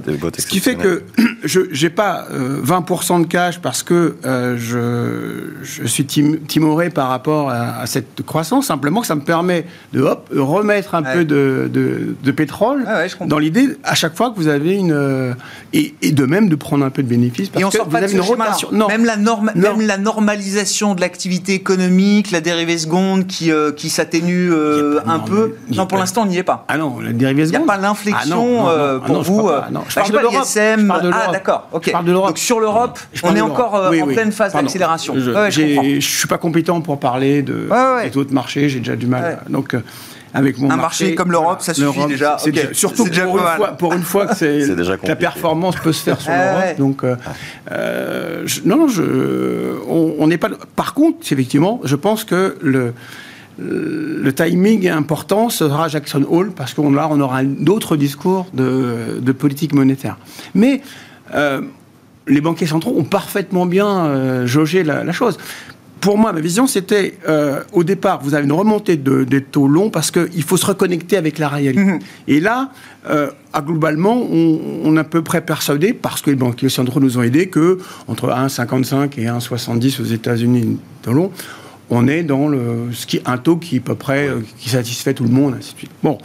[0.07, 1.03] des boîtes ce qui fait que
[1.45, 6.91] je n'ai pas euh, 20% de cash parce que euh, je, je suis tim- timoré
[6.91, 8.67] par rapport à, à cette croissance.
[8.67, 11.15] Simplement que ça me permet de hop, remettre un Ouais.
[11.15, 14.75] peu de, de- de pétrole Ah ouais, dans l'idée à chaque fois que vous avez
[14.75, 14.93] une.
[14.93, 15.33] euh,
[15.73, 17.87] et, et de même de prendre un peu de bénéfice parce Et on que sort
[17.87, 18.69] vous pas de avez ce une rotation.
[18.73, 18.87] Non.
[18.89, 19.77] Même la, norme, Non.
[19.77, 25.19] même la normalisation de l'activité économique, la dérivée seconde qui, euh, qui s'atténue euh, un
[25.19, 25.55] peu.
[25.75, 26.65] Non, pour l'instant, on n'y est pas.
[26.69, 27.67] Ah non, la dérivée Il n'y a seconde.
[27.67, 29.51] pas l'inflexion Ah ah pour vous.
[29.71, 30.41] Non, je parle de l'Europe.
[30.45, 30.81] l'ISM.
[30.81, 31.33] Je parle de Ah, l'Europe.
[31.33, 31.69] d'accord.
[31.73, 31.83] Ok.
[31.87, 32.29] Je parle de l'Europe.
[32.31, 34.15] Donc sur l'Europe, on est encore euh, Oui, en oui.
[34.15, 35.15] pleine phase d'accélération.
[35.17, 37.69] Je je suis pas compétent pour parler de,
[38.09, 39.41] des autres marchés, j'ai déjà du mal.
[39.49, 39.75] Donc,
[40.35, 42.37] avec mon Un marché comme l'Europe, ça suffit déjà.
[42.45, 46.03] déjà- surtout déjà pour, une fois, pour une fois que, déjà la performance peut se
[46.03, 46.59] faire sur l'Europe.
[46.65, 46.75] ouais.
[46.77, 47.17] Donc, euh,
[47.73, 49.03] euh, je- non, je,
[49.89, 50.49] on on n'est pas.
[50.77, 52.93] Par contre, effectivement, je pense que le
[53.59, 59.33] le timing important sera Jackson Hole parce qu'on là on aura d'autres discours de, de
[59.33, 60.17] politique monétaire.
[60.55, 60.81] Mais
[61.35, 61.61] euh,
[62.27, 65.37] les banquiers centraux ont parfaitement bien euh, jaugé la, la chose.
[66.01, 69.69] Pour moi, ma vision, c'était euh, au départ, vous avez une remontée de, des taux
[69.69, 71.99] longs parce qu'il faut se reconnecter avec la réalité.
[72.27, 72.71] Et là,
[73.11, 77.01] euh, ah, globalement, on, on est à peu près persuadé, parce que les banquiers centraux
[77.01, 81.31] nous ont aidés, que entre 1,55 et 1,70 aux États-Unis de long,
[81.91, 84.71] on est dans le, ce qui, un taux qui est à peu près euh, qui
[84.71, 85.91] satisfait tout le monde, ainsi de suite.
[86.03, 86.17] Bon,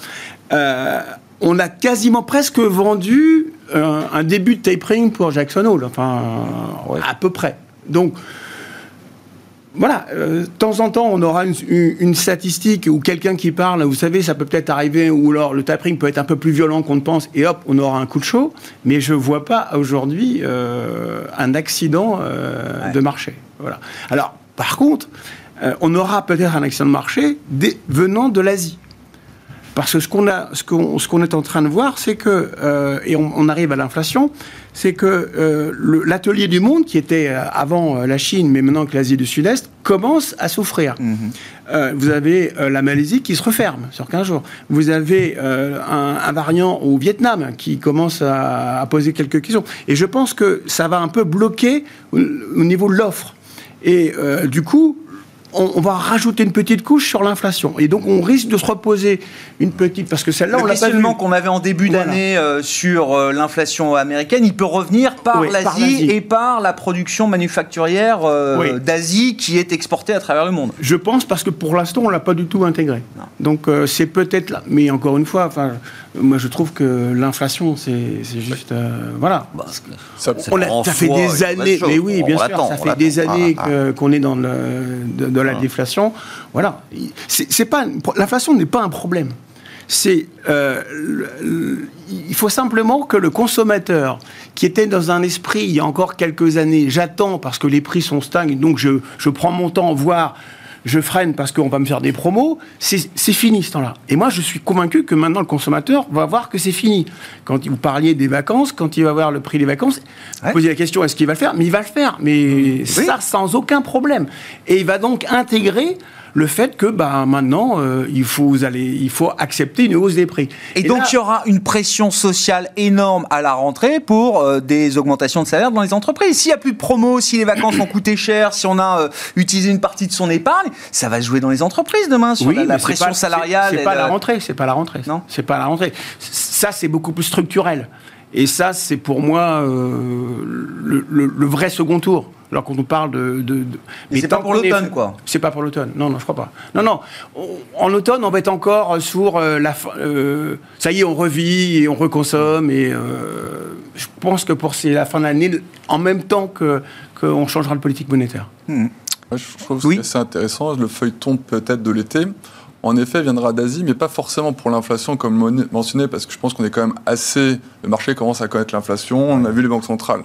[0.54, 1.02] Euh,
[1.42, 6.22] on a quasiment presque vendu un début de tapering pour Jackson Hole, enfin
[6.88, 7.00] Ouais.
[7.06, 7.58] à peu près.
[7.90, 8.14] Donc
[9.78, 13.52] voilà, euh, de temps en temps, on aura une, une- une statistique ou quelqu'un qui
[13.52, 16.36] parle, vous savez, ça peut peut-être arriver, ou alors le tapering peut être un peu
[16.36, 18.54] plus violent qu'on ne pense, et hop, on aura un coup de chaud,
[18.86, 23.34] mais je ne vois pas aujourd'hui euh, un accident euh, de marché.
[23.60, 23.80] Voilà.
[24.10, 25.10] Alors, par contre,
[25.82, 28.78] on aura peut-être un accident de marché des- venant de l'Asie.
[29.76, 30.64] Parce que ce qu'on ce
[31.08, 34.32] qu'on, est en train de voir, c'est que, euh, et on, on arrive à l'inflation,
[34.76, 35.06] c'est que
[35.38, 35.72] euh,
[36.06, 39.70] l'atelier du monde, qui était euh, avant la Chine, mais maintenant que l'Asie du Sud-Est,
[39.84, 40.96] commence à souffrir.
[41.72, 44.44] Euh, vous avez euh, la Malaisie qui se referme sur 15 jours.
[44.70, 49.64] Vous avez un, un variant au Vietnam qui commence à, à poser quelques questions.
[49.88, 53.36] Et je pense que ça va un peu bloquer au, au niveau de l'offre.
[53.84, 54.14] Et
[54.48, 54.98] du coup,
[55.56, 57.76] on, on va rajouter une petite couche sur l'inflation.
[57.80, 59.20] Et donc, on risque de se reposer
[59.60, 60.10] une petite.
[60.10, 62.06] Parce que celle-là, on l'a pas qu'on avait en début Voilà.
[62.06, 66.74] d'année euh, sur euh, l'inflation américaine, il peut revenir par Oui, l'Asie et par la
[66.74, 68.80] production manufacturière euh, Oui.
[68.82, 70.72] d'Asie qui est exportée à travers le monde.
[70.80, 73.02] Je pense parce que pour l'instant, on l'a pas du tout intégré.
[73.40, 74.64] Donc c'est peut-être là.
[74.68, 75.74] Mais encore une fois, enfin,
[76.22, 79.48] moi je trouve que l'inflation, c'est juste, euh, voilà.
[80.18, 82.96] Ça- On a- en ça fait des années, mais oui, On bien sûr, ça fait
[82.98, 84.50] des années Ah, qu'on est dans le,
[85.06, 86.14] de, de la déflation.
[86.54, 86.82] Voilà.
[87.28, 89.30] C'est pas l'inflation n'est pas un problème.
[89.88, 90.82] C'est euh,
[92.10, 94.18] il faut simplement que le consommateur
[94.56, 97.82] qui était dans un esprit il y a encore quelques années, j'attends parce que les
[97.82, 100.36] prix sont stagnes, donc je, je prends mon temps, voire
[100.86, 103.96] je freine parce qu'on va me faire des promos, c'est fini ce temps-là.
[104.08, 107.06] Et moi, je suis convaincu que maintenant le consommateur va voir que c'est fini.
[107.44, 110.00] Quand vous parliez des vacances, quand il va voir le prix des vacances,
[110.44, 110.52] Ouais.
[110.54, 111.54] posez la question est-ce qu'il va le faire?
[111.56, 114.28] Mais il va le faire, mais ça sans aucun problème.
[114.68, 115.98] Et il va donc intégrer
[116.38, 120.16] le fait que bah, maintenant, euh, il, faut, vous allez, il faut accepter une hausse
[120.16, 120.50] des prix.
[120.76, 124.60] Et, donc là- il y aura une pression sociale énorme à la rentrée pour euh,
[124.60, 126.38] des augmentations de salaire dans les entreprises.
[126.38, 129.00] S'il n'y a plus de promos, si les vacances ont coûté cher, si on a
[129.04, 132.36] euh, utilisé une partie de son épargne, ça va se jouer dans les entreprises demain
[132.36, 133.74] sur Oui, la, pression pas- salariale.
[133.78, 135.02] C'est pas la rentrée, c'est pas la rentrée.
[135.08, 135.94] Non c'est pas la rentrée.
[136.20, 137.88] Ça, c'est beaucoup plus structurel.
[138.34, 140.44] Et ça, c'est pour moi euh,
[140.84, 142.30] le, le- le vrai second tour.
[142.52, 143.80] Alors quand on parle de, de- de-
[144.12, 145.18] Mais c'est pas pour qu'on est- l'automne, quoi.
[145.26, 145.92] C'est pas pour l'automne.
[145.96, 146.52] Non, non, je crois pas.
[146.76, 147.00] Non, non.
[147.36, 149.74] On- En automne, on va être encore sur euh, la.
[149.74, 152.70] fin- euh, ça y est, on revit et on reconsomme.
[152.72, 155.52] Et euh, je pense que pour c'est la fin de l'année,
[155.88, 156.82] en même temps que
[157.20, 158.48] qu'on changera de politique monétaire.
[158.68, 158.90] Moi,
[159.34, 159.98] je trouve Oui.
[159.98, 162.20] que c'est intéressant, le feuilleton peut-être de l'été.
[162.86, 166.54] En effet, viendra d'Asie, mais pas forcément pour l'inflation, comme mentionné, parce que je pense
[166.54, 167.60] qu'on est quand même assez.
[167.82, 170.22] Le marché commence à connaître l'inflation, on a vu les banques centrales.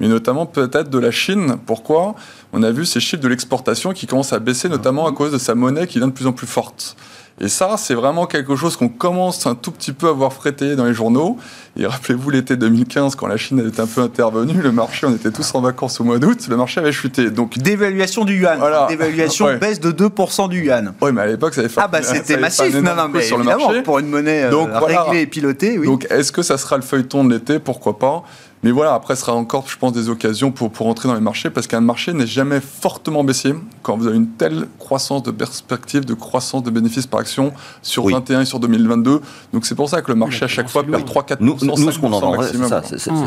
[0.00, 1.56] Mais notamment peut-être de la Chine.
[1.66, 2.14] Pourquoi?
[2.54, 5.38] On a vu ces chiffres de l'exportation qui commencent à baisser, notamment à cause de
[5.38, 6.96] sa monnaie qui devient de plus en plus forte.
[7.40, 10.74] Et ça, c'est vraiment quelque chose qu'on commence un tout petit peu à voir fréter
[10.74, 11.36] dans les journaux.
[11.76, 15.30] Et rappelez-vous l'été 2015, quand la Chine était un peu intervenue, le marché, on était
[15.30, 17.30] tous en vacances au mois d'août, le marché avait chuté.
[17.30, 18.58] Donc, Dévaluation du yuan.
[18.58, 18.86] Voilà.
[18.88, 19.56] Dévaluation, Ouais.
[19.56, 20.92] baisse de 2% du yuan.
[21.00, 23.38] oui, mais à l'époque, ça avait fait Ah bah c'était massif, non, non, mais sur
[23.38, 23.82] le marché.
[23.82, 25.02] pour une monnaie euh, Donc, voilà.
[25.04, 25.86] réglée et pilotée, oui.
[25.86, 27.60] Donc, est-ce que ça sera le feuilleton de l'été?
[27.60, 28.24] Pourquoi pas?
[28.64, 31.20] Mais voilà, après, ce sera encore, je pense, des occasions pour, pour entrer dans les
[31.20, 35.30] marchés, parce qu'un marché n'est jamais fortement baissier quand vous avez une telle croissance de
[35.30, 38.12] perspective, de croissance de bénéfices par action sur Oui.
[38.12, 39.20] 21 et sur 2022.
[39.52, 41.66] Donc, c'est pour ça que le marché, Oui, à chaque fois, perd 3-4%, Nous, nous,
[41.76, 42.48] nous, ce qu'on 5% entendrait,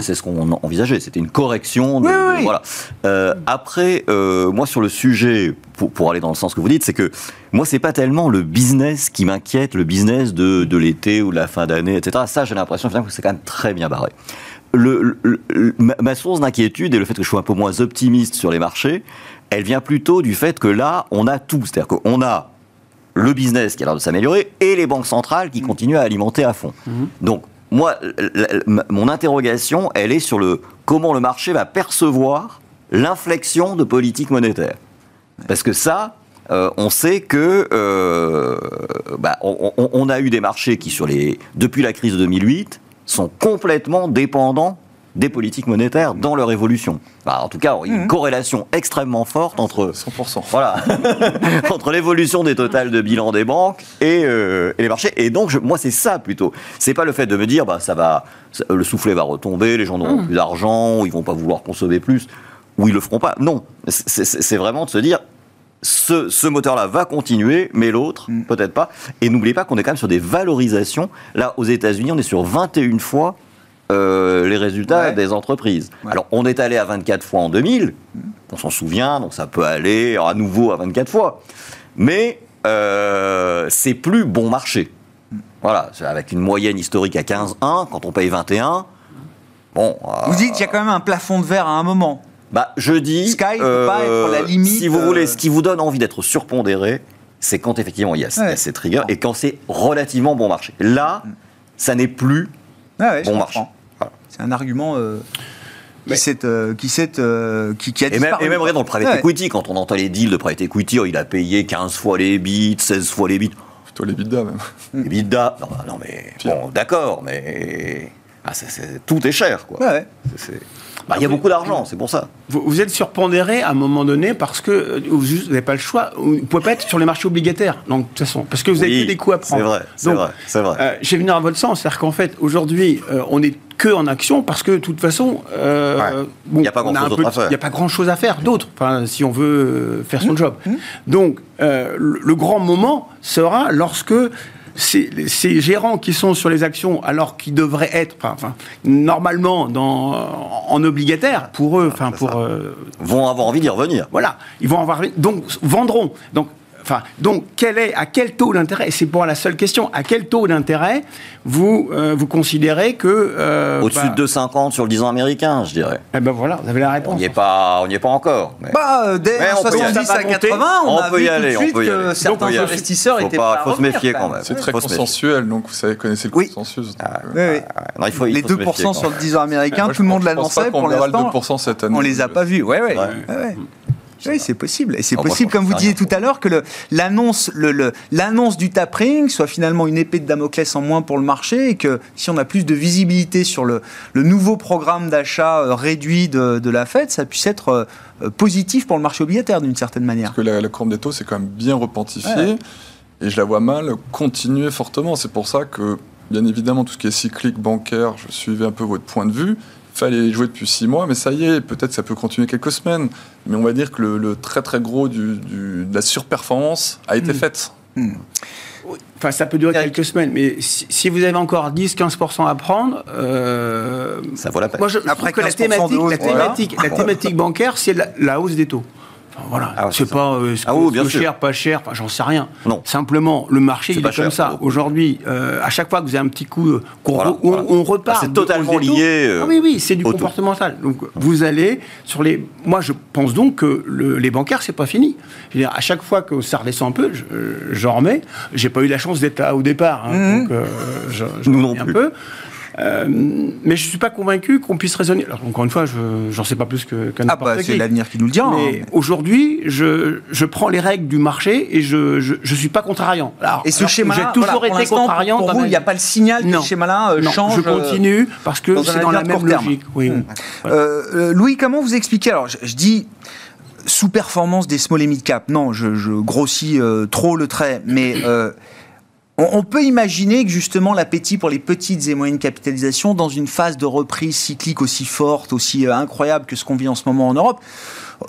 [0.02, 1.00] c'est ce qu'on envisageait.
[1.00, 2.02] C'était une correction.
[2.02, 2.44] de- Oui, de- oui.
[2.44, 2.62] voilà.
[3.06, 6.68] Euh, après, euh, moi, sur le sujet, pour, pour aller dans le sens que vous
[6.70, 7.10] dites, c'est que
[7.54, 11.36] moi, c'est pas tellement le business qui m'inquiète, le business de, de l'été ou de
[11.36, 12.26] la fin d'année, etc.
[12.28, 14.12] Ça, j'ai l'impression finalement, que c'est quand même très bien barré.
[14.74, 17.82] Le, le- le- ma, source d'inquiétude et le fait que je sois un peu moins
[17.82, 19.04] optimiste sur les marchés,
[19.50, 21.62] elle vient plutôt du fait que là, on a tout.
[21.66, 22.52] C'est-à-dire qu'on a
[23.14, 26.44] le business qui a l'air de s'améliorer et les banques centrales qui continuent à alimenter
[26.46, 26.74] à fond.
[27.22, 31.66] Donc, moi, la- la- ma- mon interrogation, elle est sur le comment le marché va
[31.66, 34.76] percevoir l'inflexion de politique monétaire.
[35.48, 36.16] Parce que ça,
[36.50, 38.58] euh, on sait que euh,
[39.18, 42.18] bah, on, on- on a eu des marchés qui, sur les, depuis la crise de
[42.18, 44.78] 2008, sont complètement dépendants
[45.18, 47.02] des politiques monétaires dans leur évolution.
[47.26, 50.42] Bah, en tout cas, il y a une corrélation extrêmement forte entre 100%.
[50.52, 50.78] voilà.
[51.70, 55.12] Entre l'évolution des totales de bilan des banques et, euh, et les marchés.
[55.18, 56.54] Et donc, je- moi, c'est ça plutôt.
[56.80, 59.76] C'est pas le fait de me dire, bah, ça va, ça- le soufflet va retomber,
[59.78, 62.28] les gens n'auront plus d'argent, ils vont pas vouloir consommer plus,
[62.78, 63.36] ou ils le feront pas.
[63.38, 63.64] Non.
[63.90, 65.20] C'est vraiment de se dire,
[65.82, 68.90] ce, ce moteur-là va continuer, mais l'autre, peut-être pas.
[69.22, 71.10] Et n'oubliez pas qu'on est quand même sur des valorisations.
[71.36, 73.36] Là, aux États-Unis, on est sur 21 fois
[73.92, 75.14] euh, les résultats Ouais.
[75.14, 75.90] des entreprises.
[76.06, 76.12] Ouais.
[76.12, 77.94] Alors, on est allé à 24 fois en 2000,
[78.54, 81.42] on s'en souvient, donc ça peut aller à nouveau à 24 fois.
[81.98, 84.92] Mais euh, c'est plus bon marché.
[85.62, 88.86] Voilà, c'est avec une moyenne historique à 15,1, quand on paye 21,
[89.76, 89.98] bon.
[90.06, 92.22] euh, Vous dites qu'il y a quand même un plafond de verre à un moment.
[92.52, 93.24] Bah, je dis.
[93.24, 95.80] euh, Sky peut pas être la limite, Si vous voulez, euh, ce qui vous donne
[95.80, 97.02] envie d'être surpondéré,
[97.40, 98.56] c'est quand effectivement il y a, il y a Ouais.
[98.56, 100.74] ces triggers et quand c'est relativement bon marché.
[100.80, 101.24] Là,
[101.78, 102.50] ça n'est plus
[103.00, 103.60] Ah ouais, bon marché.
[103.98, 104.12] Voilà.
[104.30, 105.18] C'est un argument euh,
[106.08, 108.46] qui s'est euh, qui s'est euh, qui, qui a Et même, disparu.
[108.46, 109.20] et même regarde, dans le private Ouais.
[109.20, 112.18] equity, quand on entend les deals de private equity, oh, il a payé 15 fois
[112.18, 113.52] les bits, 16 fois les bits.
[113.86, 114.58] Plutôt les bidas, même.
[114.94, 116.56] Les bidas, non, non mais Pire.
[116.56, 118.10] bon, d'accord, mais
[118.46, 118.52] ah,
[119.06, 119.80] tout est cher, quoi.
[119.82, 120.08] Ouais, ouais.
[121.12, 122.28] Bah, il y a beaucoup d'argent, c'est pour ça.
[122.50, 125.80] Vous, vous êtes surpondéré à un moment donné parce que euh, vous n'avez pas le
[125.80, 126.12] choix.
[126.18, 127.78] Vous ne pouvez pas être sur les marchés obligataires.
[127.88, 129.62] Donc, de toute façon, parce que vous avez Oui, que des coûts à prendre.
[129.62, 130.78] C'est vrai, c'est Donc, vrai, c'est vrai.
[130.80, 133.90] Euh, je vais venir à votre sens, c'est-à-dire qu'en fait, aujourd'hui, euh, on n'est que
[133.90, 136.26] en action parce que, de toute façon, euh, Ouais.
[136.46, 137.46] bon, Il y a pas d'autre peu- à faire.
[137.46, 139.46] Il n'y a pas grand-chose à faire d'autre, enfin, si on veut
[140.02, 140.28] euh, faire Mmh.
[140.28, 140.54] son job.
[141.08, 144.14] Donc, euh, le, le grand moment sera lorsque
[144.76, 149.68] ces, ces gérants qui sont sur les actions, alors qu'ils devraient être, enfin, enfin, normalement,
[149.68, 150.14] dans,
[150.68, 154.08] en obligataire, pour eux, enfin, pour euh, Vont avoir envie d'y revenir.
[154.12, 156.14] voilà, ils vont avoir donc vendront.
[156.34, 156.48] Donc
[156.82, 159.90] Enfin, donc, quel est, à quel taux d'intérêt Et c'est pour la seule question.
[159.94, 161.04] À quel taux d'intérêt
[161.46, 163.08] vous, euh, vous considérez que...
[163.08, 166.00] euh, Au-dessus bah, de 2,50 sur le 10 ans américain, je dirais.
[166.14, 167.16] Eh ben voilà, vous avez la On réponse.
[167.18, 168.56] n'y est pas, on n'y est pas encore.
[168.62, 170.20] mais- Bah, euh, dès Mais on peut y 70 aller.
[170.20, 171.90] à 80, on, On a peut vu y tout aller, on peut y.
[171.92, 174.42] On certains investisseurs Faut étaient pas- à faut se méfier quand même.
[174.44, 176.48] C'est très consensuel, donc vous savez, connaissez le Oui.
[176.50, 176.94] consensus.
[177.04, 177.60] Ah, Oui, oui.
[178.00, 179.20] Non, il faut, il Les faut se 2% méfier, quand sur le même.
[179.20, 180.70] 10 ans américain, tout le monde l'annonçait.
[180.72, 181.96] Pour l'instant, 2% cette année.
[181.98, 182.62] on les a pas vus.
[182.64, 182.96] Ouais, ouais.
[184.30, 184.96] Oui, c'est possible.
[184.98, 187.72] Et c'est Ah, moi, possible, comme vous disiez tout à l'heure, que le- l'annonce le,
[187.72, 191.70] le- l'annonce du tapering soit finalement une épée de Damoclès en moins pour le marché
[191.70, 193.82] et que si on a plus de visibilité sur le,
[194.14, 197.84] le nouveau programme d'achat euh, réduit de, de la Fed, ça puisse être euh,
[198.22, 200.30] euh, positif pour le marché obligataire d'une certaine manière.
[200.34, 202.34] Parce que la, la courbe des taux, c'est quand même bien repentifié.
[202.36, 202.56] Ouais.
[203.22, 205.16] Et je la vois mal continuer fortement.
[205.16, 205.98] C'est pour ça que,
[206.32, 209.32] bien évidemment, tout ce qui est cyclique bancaire, je suivais un peu votre point de
[209.32, 209.58] vue.
[210.06, 213.10] Fallait jouer depuis six mois, mais ça y est, peut-être ça peut continuer quelques semaines.
[213.48, 217.00] Mais on va dire que le, le très très gros du, du- de la surperformance
[217.08, 217.72] a été faite.
[219.18, 223.04] Enfin, ça peut durer quelques semaines, mais si, si vous avez encore 10-15% à prendre,
[223.10, 224.80] euh, Ça vaut la peine.
[224.80, 226.34] moi je Après trouve que la 15% de thématique, hausse, la voilà.
[226.44, 228.84] thématique, la thématique bancaire, c'est la, la hausse des taux.
[229.34, 232.08] Enfin, voilà, Ah ouais, c'est pas euh, ce Ah oui, bien cher, pas cher, j'en
[232.08, 232.50] sais rien.
[232.66, 232.82] Non.
[232.84, 234.58] Simplement, le marché, C'est il est comme ça.
[234.62, 237.64] Aujourd'hui, euh, à chaque fois que vous avez un petit coup, euh, Voilà, on, voilà.
[237.70, 238.18] on repart.
[238.22, 240.78] Ah, c'est totalement lié, euh, Ah oui, oui, c'est du comportemental.
[240.84, 242.46] Donc, vous allez sur les.
[242.66, 245.16] Moi, je pense donc que le- les bancaires, c'est pas fini.
[245.52, 248.22] Je veux dire, à chaque fois que ça redescend un peu, je- euh, j'en remets.
[248.54, 250.66] J'ai pas eu la chance d'être là au départ, hein, donc euh,
[251.10, 251.94] je, je Nous non un plus.
[251.94, 252.12] peu.
[252.80, 255.26] Euh, mais je suis pas convaincu qu'on puisse raisonner.
[255.26, 257.66] Alors, encore une fois, je j'en sais pas plus que, que Ah bah qui.
[257.66, 258.52] c'est l'avenir qui nous le dira.
[258.56, 258.86] Mais hein.
[258.92, 263.34] aujourd'hui, je, je prends les règles du marché et je je, je suis pas contrariant.
[263.42, 265.38] Alors, Et ce que schéma-là, j'ai toujours voilà, été contrariant.
[265.38, 266.62] Pour vous, il n'y a pas le signal que Non.
[266.62, 267.56] ce schéma-là euh, Non, change.
[267.58, 269.82] je continue parce que dans c'est dans la même logique.
[269.96, 270.10] Oui.
[270.10, 270.24] Hmm.
[270.64, 270.78] Voilà.
[270.78, 273.08] Euh, euh, Louis, comment vous expliquez Alors, je, je dis
[273.86, 275.50] sous-performance des small et mid cap.
[275.50, 278.52] Non, je, je grossis euh, trop le trait, mais euh,
[279.42, 283.48] on, on peut imaginer que justement l'appétit pour les petites et moyennes capitalisations dans une
[283.48, 287.04] phase de reprise cyclique aussi forte, aussi euh, incroyable que ce qu'on vit en ce
[287.06, 287.60] moment en Europe,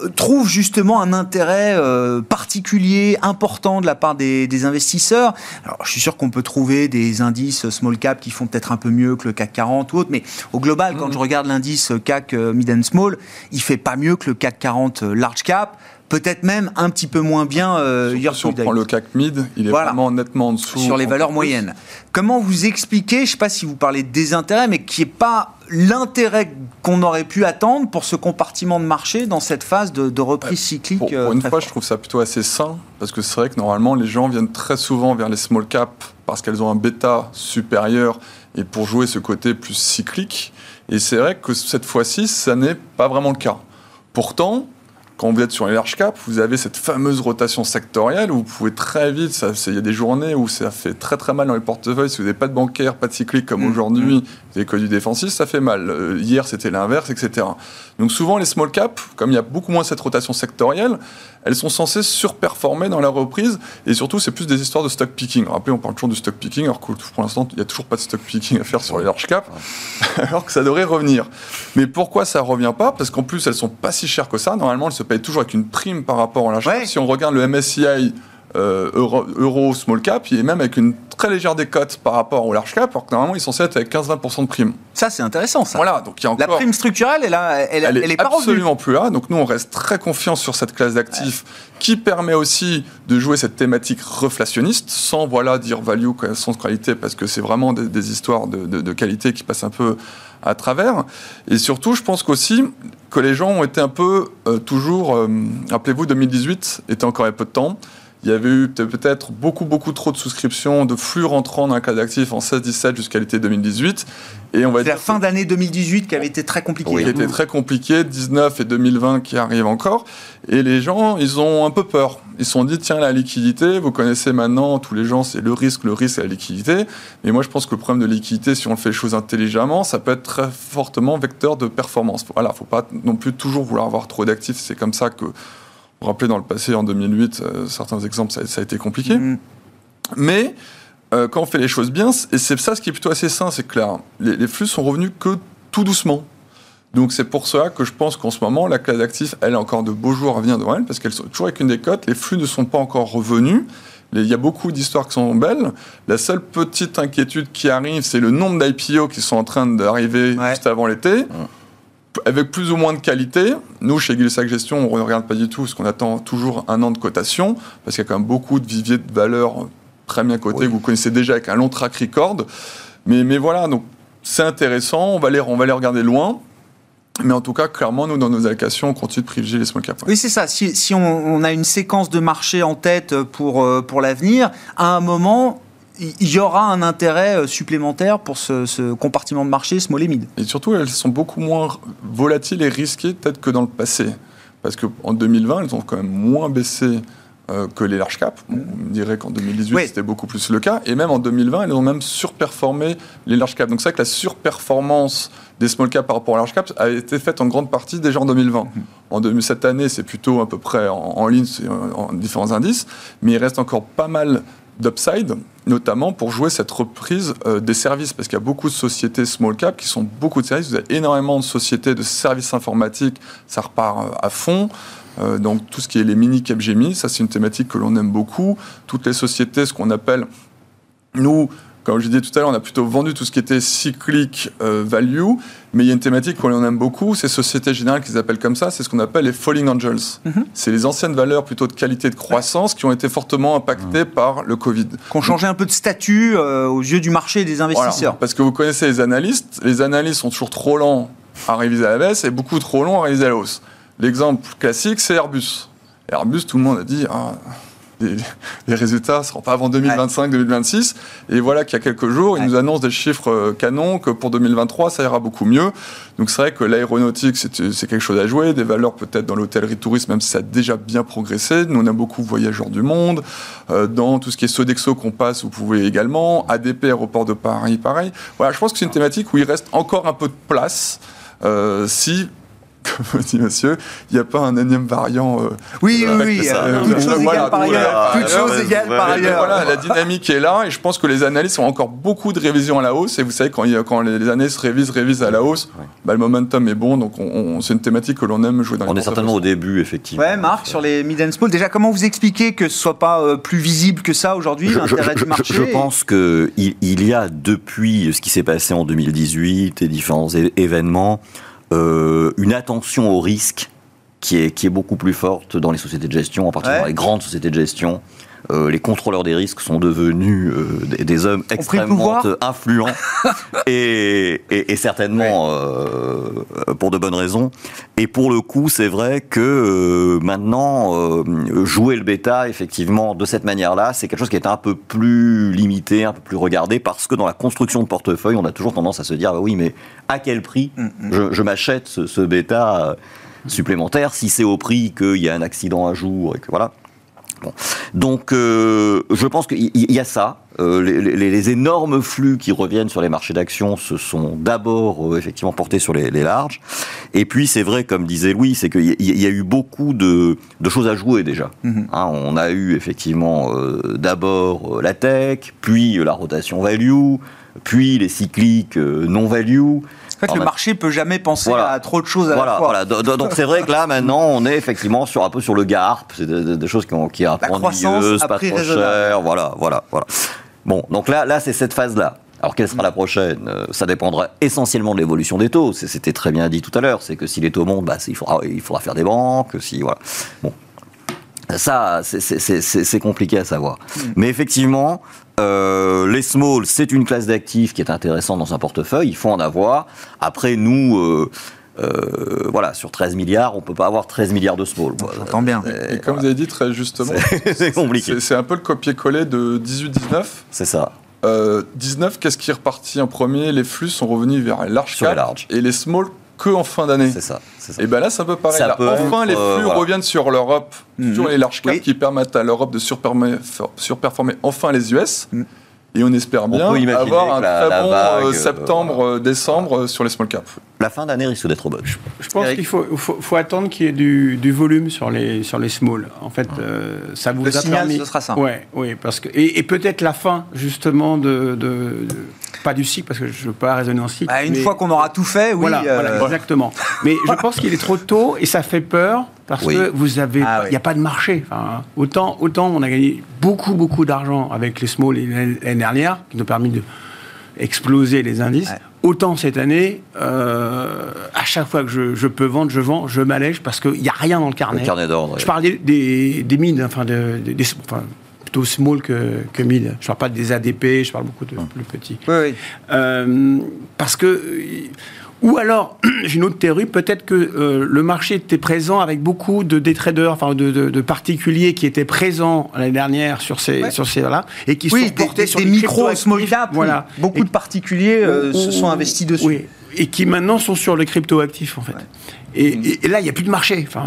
[0.01, 5.35] euh, trouve justement un intérêt euh, particulier, important de la part des, des investisseurs.
[5.65, 8.77] Alors, je suis sûr qu'on peut trouver des indices small cap qui font peut-être un
[8.77, 10.23] peu mieux que le CAC 40 ou autre, mais
[10.53, 13.19] au global, quand je regarde l'indice CAC euh, Mid and Small,
[13.51, 15.79] il fait pas mieux que le CAC 40 euh, Large Cap.
[16.13, 19.47] Peut-être même un petit peu moins bien euh, Surtout si on prend le CAC mid,
[19.57, 19.87] il est Voilà.
[19.87, 20.79] vraiment nettement en dessous.
[20.79, 21.35] sur les valeurs plus.
[21.37, 21.75] moyennes.
[22.13, 25.07] Comment vous expliquez, je ne sais pas si vous parlez de désintérêt, mais qui n'est
[25.07, 30.11] pas l'intérêt qu'on aurait pu attendre pour ce compartiment de marché dans cette phase de,
[30.11, 33.11] de reprise cyclique Pour, euh, pour une fois, je trouve ça plutôt assez sain, parce
[33.11, 36.43] que c'est vrai que normalement, les gens viennent très souvent vers les small caps parce
[36.43, 38.19] qu'elles ont un bêta supérieur
[38.55, 40.53] et pour jouer ce côté plus cyclique.
[40.91, 43.57] Et c'est vrai que cette fois-ci, ça n'est pas vraiment le cas.
[44.13, 44.67] Pourtant,
[45.23, 48.43] quand vous êtes sur les large caps, vous avez cette fameuse rotation sectorielle où vous
[48.43, 51.55] pouvez très vite, il y a des journées où ça fait très très mal dans
[51.55, 52.11] les portefeuilles.
[52.11, 54.77] Si vous n'avez pas de bancaire, pas de cyclique comme Mm, aujourd'hui, vous avez que
[54.77, 55.91] du défensif, ça fait mal.
[55.91, 57.47] Euh, hier, c'était l'inverse, etc.
[58.01, 60.99] Donc souvent, les small caps, comme il y a beaucoup moins cette rotation sectorielle,
[61.45, 63.59] elles sont censées surperformer dans la reprise.
[63.87, 65.47] Et surtout, c'est plus des histoires de stock picking.
[65.47, 67.85] Rappelez, on parle toujours du stock picking, alors que pour l'instant, il n'y a toujours
[67.85, 69.49] pas de stock picking à faire sur les large caps,
[70.17, 71.27] alors que ça devrait revenir.
[71.77, 72.93] Mais pourquoi ça revient pas?
[72.93, 74.57] Parce qu'en plus, elles sont pas si chères que ça.
[74.57, 76.59] Normalement, elles se payent toujours avec une prime par rapport à.
[76.59, 76.87] Ouais.
[76.87, 78.15] Si on regarde le MSCI
[78.57, 82.53] euh, euro, euro small cap, est même avec une très légère décote par rapport au
[82.53, 84.73] large cap, alors que normalement, ils sont censés être avec 15-20% de prime.
[84.95, 85.79] Ça, c'est intéressant, ça.
[85.79, 88.25] Voilà, donc il y a La prime structurelle, elle, a- elle, Elle, elle est, pas
[88.25, 88.39] revenue.
[88.41, 89.11] absolument plus là.
[89.11, 91.45] Donc nous, on reste très confiants sur cette classe d'actifs
[91.79, 97.15] qui permet aussi de jouer cette thématique reflationniste sans voilà dire value sans qualité parce
[97.15, 99.97] que c'est vraiment des, des histoires de, de- de qualité qui passent un peu
[100.43, 101.05] à travers.
[101.49, 102.65] Et surtout, je pense qu'aussi
[103.11, 105.29] que les gens ont été un peu euh, toujours, euh,
[105.71, 107.79] rappelez-vous, 2018 était encore il y a peu de temps.
[108.25, 111.75] Il y avait eu peut- peut-être beaucoup, beaucoup trop de souscriptions, de flux rentrants dans
[111.75, 114.07] un cas d'actifs en 16-17 jusqu'à l'été 2018.
[114.55, 116.95] Et on va C'est la dire fin d'année 2018 qui avait été très compliquée.
[117.03, 120.05] qui était très compliqué, 19 et 2020 qui arrivent encore.
[120.49, 122.21] Et les gens, ils ont un peu peur.
[122.39, 125.53] Ils se sont dit, tiens, la liquidité, vous connaissez maintenant, tous les gens, c'est le
[125.53, 126.87] risque, le risque, la liquidité.
[127.25, 129.15] Mais moi, je pense que le problème de liquidité, si on le fait les choses
[129.15, 132.25] intelligemment, ça peut être très fortement vecteur de performance.
[132.35, 134.59] Voilà, faut pas non plus toujours vouloir avoir trop d'actifs.
[134.59, 135.25] C'est comme ça que,
[136.03, 139.17] vous rappelez, dans le passé, en 2008, euh, certains exemples, ça, ça a été compliqué.
[139.17, 139.39] Mm.
[140.17, 140.55] Mais
[141.15, 143.29] euh, quand on fait les choses bien, et c'est ça ce qui est plutôt assez
[143.29, 145.37] sain, c'est que là, les, les flux sont revenus que
[145.71, 146.25] tout doucement.
[146.95, 149.61] Donc c'est pour cela que je pense qu'en ce moment, la classe d'actifs, elle a
[149.61, 152.07] encore de beaux jours à venir devant elle, parce qu'elle sont toujours avec une décote,
[152.07, 153.63] les flux ne sont pas encore revenus.
[154.15, 155.73] Il y a beaucoup d'histoires qui sont belles.
[156.07, 160.37] La seule petite inquiétude qui arrive, c'est le nombre d'IPO qui sont en train d'arriver
[160.37, 160.51] Ouais.
[160.51, 161.25] juste avant l'été,
[162.27, 163.55] avec plus ou moins de qualité.
[163.81, 166.83] Nous, chez Gilsac Gestion, on ne regarde pas du tout, parce qu'on attend toujours un
[166.83, 169.69] an de cotation, parce qu'il y a quand même beaucoup de viviers de valeurs
[170.07, 170.67] très bien cotés, Oui.
[170.67, 172.37] que vous connaissez déjà avec un long track record.
[173.07, 173.85] Mais, mais voilà, donc
[174.23, 176.39] c'est intéressant, on va, les, on va les regarder loin.
[177.25, 179.83] Mais en tout cas, clairement, nous, dans nos allocations, on continue de privilégier les small
[179.83, 180.03] caps.
[180.07, 180.47] Oui, c'est ça.
[180.47, 180.99] Si, si on,
[181.35, 185.62] on a une séquence de marché en tête pour, euh, pour l'avenir, à un moment,
[186.01, 190.45] il y aura un intérêt euh, supplémentaire pour ce, ce compartiment de marché small et
[190.45, 191.69] surtout, elles sont beaucoup moins
[192.03, 194.07] volatiles et risquées peut-être que dans le passé.
[194.63, 197.01] Parce qu'en 2020, elles ont quand même moins baissé
[197.51, 198.43] euh, que les large caps.
[198.49, 199.83] Bon, on dirait qu'en 2018, Oui.
[199.87, 200.81] c'était beaucoup plus le cas.
[200.87, 203.69] Et même en 2020, elles ont même surperformé les large caps.
[203.69, 206.89] Donc c'est vrai que la surperformance des small caps par rapport aux large caps a
[206.89, 208.65] été faite en grande partie déjà en 2020.
[209.11, 212.53] En 2000 cette année, c'est plutôt à peu près en, en ligne en, en différents
[212.53, 212.87] indices.
[213.23, 214.43] Mais il reste encore pas mal
[214.81, 218.75] d'upside, notamment pour jouer cette reprise euh, des services, parce qu'il y a beaucoup de
[218.75, 220.71] sociétés small cap qui sont beaucoup de services.
[220.71, 224.69] Vous avez énormément de sociétés de services informatiques, ça repart euh, à fond.
[225.19, 227.95] Euh, donc tout ce qui est les mini Capgemini, ça c'est une thématique que l'on
[227.97, 228.57] aime beaucoup.
[228.87, 230.27] Toutes les sociétés, ce qu'on appelle
[231.15, 231.51] nous
[231.85, 234.51] Comme je disais tout à l'heure, on a plutôt vendu tout ce qui était cyclique
[234.63, 235.33] euh, value,
[235.75, 238.57] mais il y a une thématique qu'on aime beaucoup, c'est Société Générale qu'ils appellent comme
[238.57, 239.99] ça, c'est ce qu'on appelle les Falling Angels.
[240.25, 240.45] Mhm.
[240.53, 244.43] C'est les anciennes valeurs plutôt de qualité de croissance qui ont été fortement impactées par
[244.43, 244.89] le Covid.
[245.09, 248.17] Qu'on changeait un peu de statut euh, aux yeux du marché et des Voilà, investisseurs.
[248.17, 251.11] parce que vous connaissez les analystes, les analystes sont toujours trop lents
[251.49, 253.63] à réviser à la baisse et beaucoup trop longs à réviser à la hausse.
[253.99, 255.69] L'exemple classique, c'est Airbus.
[256.11, 257.33] Airbus, tout le monde a dit, ah,
[258.03, 258.17] les,
[258.69, 260.95] les résultats ne seront pas avant 2025-2026.
[261.31, 264.11] Et voilà qu'il y a quelques jours, ils nous annoncent des chiffres euh, canons que
[264.11, 265.71] pour 2023, ça ira beaucoup mieux.
[266.19, 268.53] Donc c'est vrai que l'aéronautique, c'est c'est quelque chose à jouer.
[268.55, 271.65] Des valeurs peut-être dans l'hôtellerie tourisme, même si ça a déjà bien progressé.
[271.67, 273.23] Nous, on a beaucoup voyageurs du monde.
[273.71, 276.47] Euh, dans tout ce qui est Sodexo qu'on passe, vous pouvez également.
[276.49, 278.13] ADP, aéroport de Paris, pareil.
[278.39, 281.01] Voilà, je pense que c'est une thématique où il reste encore un peu de place.
[281.45, 282.29] euh, si,
[283.13, 283.77] comme dit monsieur,
[284.11, 285.41] il n'y a pas un énième variant.
[285.43, 285.49] euh,
[285.83, 286.49] Oui, oui, oui.
[286.53, 288.17] euh, Toutes choses voilà, égales par ailleurs.
[288.89, 289.39] par ailleurs.
[289.39, 292.41] Voilà, la dynamique est là et je pense que les analystes ont encore beaucoup de
[292.41, 293.19] révisions à la hausse.
[293.19, 295.43] Et vous savez, quand, il y a- quand les, les analystes révisent, révisent à la
[295.43, 295.71] hausse,
[296.05, 296.97] bah, le momentum est bon.
[296.97, 297.25] Donc on-
[297.57, 299.81] on- c'est une thématique que l'on aime jouer dans les On est certainement au début,
[299.81, 300.23] effectivement.
[300.25, 303.21] Ouais, Marc, sur les mid and small, déjà, comment vous expliquez que ce soit pas
[303.21, 306.75] euh, plus visible que ça aujourd'hui, l'intérêt du marché je pense que il,
[307.05, 311.21] y a depuis ce qui s'est passé en 2018 et différents événements
[311.73, 313.71] euh, une attention au risque
[314.21, 316.83] qui est, qui est beaucoup plus forte dans les sociétés de gestion, en particulier Ouais.
[316.83, 318.01] dans les grandes sociétés de gestion.
[318.51, 322.87] Euh, les contrôleurs des risques sont devenus euh, des, des hommes extrêmement influents
[323.67, 327.51] et, et- et certainement euh, pour de bonnes raisons.
[327.97, 331.23] Et pour le coup, c'est vrai que maintenant,
[331.65, 335.53] jouer le bêta, effectivement, de cette manière-là, c'est quelque chose qui est un peu plus
[335.53, 338.73] limité, un peu plus regardé, parce que dans la construction de portefeuille, on a toujours
[338.75, 339.75] tendance à se dire, ah oui, mais
[340.09, 342.97] à quel prix Mm, je, je m'achète ce, ce bêta
[343.47, 346.73] supplémentaire si c'est au prix qu'il y a un accident un jour et que voilà.
[347.43, 347.53] Bon.
[347.95, 350.39] Donc, euh, je pense qu'il y, y a ça.
[350.61, 355.15] Euh, les, les- les énormes flux qui reviennent sur les marchés d'actions se sont d'abord
[355.15, 356.61] euh, effectivement portés sur les, les larges.
[357.15, 360.69] Et puis, c'est vrai, comme disait Louis, c'est qu'il y, a eu beaucoup de, de
[360.71, 361.51] choses à jouer déjà.
[361.65, 361.89] Mhm.
[361.93, 363.51] Hein, on a eu effectivement
[363.97, 367.17] d'abord la tech, puis la rotation value,
[367.65, 369.79] puis les cycliques non value.
[370.23, 371.71] Fait, Alors, le marché peut jamais penser Voilà.
[371.71, 372.67] à trop de choses à Voilà, la fois.
[372.69, 372.85] voilà.
[372.85, 375.53] Do- do- Donc c'est vrai que là maintenant on est effectivement sur un peu sur
[375.53, 379.83] le GARP, c'est des, choses qui ont qui La croissance pas trop cher, voilà, voilà,
[379.91, 380.07] voilà.
[380.65, 382.19] Bon, donc là, là c'est cette phase-là.
[382.41, 383.49] Alors quelle sera la prochaine?
[383.49, 385.73] Euh, Ça dépendra essentiellement de l'évolution des taux.
[385.73, 387.03] C'était très bien dit tout à l'heure.
[387.03, 389.57] C'est que si les taux montent, bah, il faudra, il faudra faire des banques.
[389.61, 389.99] Si voilà.
[390.45, 390.53] Bon,
[391.57, 393.79] ça, c'est- compliqué à savoir.
[394.17, 395.03] Mais effectivement,
[395.41, 399.09] euh, les small, c'est une classe d'actifs qui est intéressante dans un portefeuille.
[399.09, 399.87] Il faut en avoir.
[400.21, 401.31] Après, nous, euh,
[401.81, 404.93] euh, voilà, sur 13 milliards, on peut pas avoir 13 milliards de small.
[405.17, 405.63] J'entends bien.
[405.91, 407.13] Et comme vous avez dit très justement,
[407.57, 408.21] C'est compliqué.
[408.21, 410.25] c'est un peu le copier-coller de 18-19.
[410.51, 410.93] C'est ça.
[411.25, 413.53] Euh, 19, qu'est-ce qui est reparti en premier?
[413.53, 415.47] Les flux sont revenus vers les large Sur les cap larges.
[415.51, 416.07] et les small
[416.43, 417.11] que en fin d'année.
[417.13, 417.41] C'est ça.
[417.79, 418.59] Et ben là, c'est un peu pareil.
[418.61, 419.79] Là, enfin, les euh, flux voilà.
[419.79, 421.15] reviennent sur l'Europe, Mhm.
[421.15, 421.81] sur les large caps Oui.
[421.81, 423.37] qui permettent à l'Europe de surperformer,
[423.77, 425.29] surperformer enfin les US.
[425.33, 425.47] Mhm.
[425.95, 429.05] Et on espère bien imaginer avoir un la- très la bon vague, euh, euh, septembre,
[429.05, 430.51] euh, décembre sur les small caps.
[430.81, 431.83] La fin d'année risque d'être bonne.
[431.85, 432.57] Je pense Eric.
[432.57, 435.69] qu'il faut, faut, faut attendre qu'il y ait du, du volume sur les, sur les
[435.69, 436.09] small.
[436.23, 437.99] En fait, euh, ça vous Le a signal, permis...
[437.99, 438.39] ce sera ça.
[438.39, 442.07] Ouais, oui, parce que et, et peut-être la fin justement de, de- de-
[442.65, 444.27] pas du cycle parce que je ne veux pas raisonner en cycle.
[444.33, 445.61] Bah, une mais- fois qu'on aura tout fait, oui.
[445.61, 446.73] voilà, euh, voilà, exactement.
[447.05, 449.75] Mais je pense qu'il est trop tôt et ça fait peur parce Oui.
[449.75, 450.71] que vous avez, Ah il oui.
[450.71, 451.45] n'y a pas de marché.
[451.51, 456.39] Enfin, autant, autant on a gagné beaucoup, beaucoup d'argent avec les small l'année dernière, qui
[456.39, 456.83] nous a permis de
[457.59, 458.71] exploser les indices.
[458.71, 458.79] Ouais.
[459.03, 463.21] Autant cette année, euh, à chaque fois que je, je peux vendre, je vends, je
[463.21, 464.83] m'allège parce qu'il n'y a rien dans le Le carnet.
[464.85, 465.39] carnet d'ordre.
[465.39, 468.05] Je parle des, des, des mid, enfin, de- des- enfin,
[468.45, 469.97] plutôt small que, que mid.
[470.01, 472.17] Je parle pas des ADP, je parle beaucoup de plus petits.
[472.27, 472.55] Oui, oui.
[472.91, 473.59] Euh,
[473.99, 474.41] parce que.
[475.43, 479.65] Ou alors, j'ai une autre théorie, peut-être que euh, le marché était présent avec beaucoup
[479.65, 483.83] de des traders, enfin de, de- de particuliers qui étaient présents l'année dernière sur ces,
[483.83, 483.91] Ouais.
[483.91, 486.23] sur ces là et qui Oui, sont portés des, sur des les micro crypto-actifs.
[486.25, 486.71] small cap.
[486.73, 487.07] Voilà.
[487.19, 489.45] Beaucoup Et- de particuliers euh, se sont investis dessus.
[489.47, 489.65] Oui,
[489.97, 491.95] et qui maintenant sont sur les crypto-actifs, en fait.
[492.55, 493.85] Et, et- et là, il n'y a plus de marché.
[493.87, 494.05] Enfin,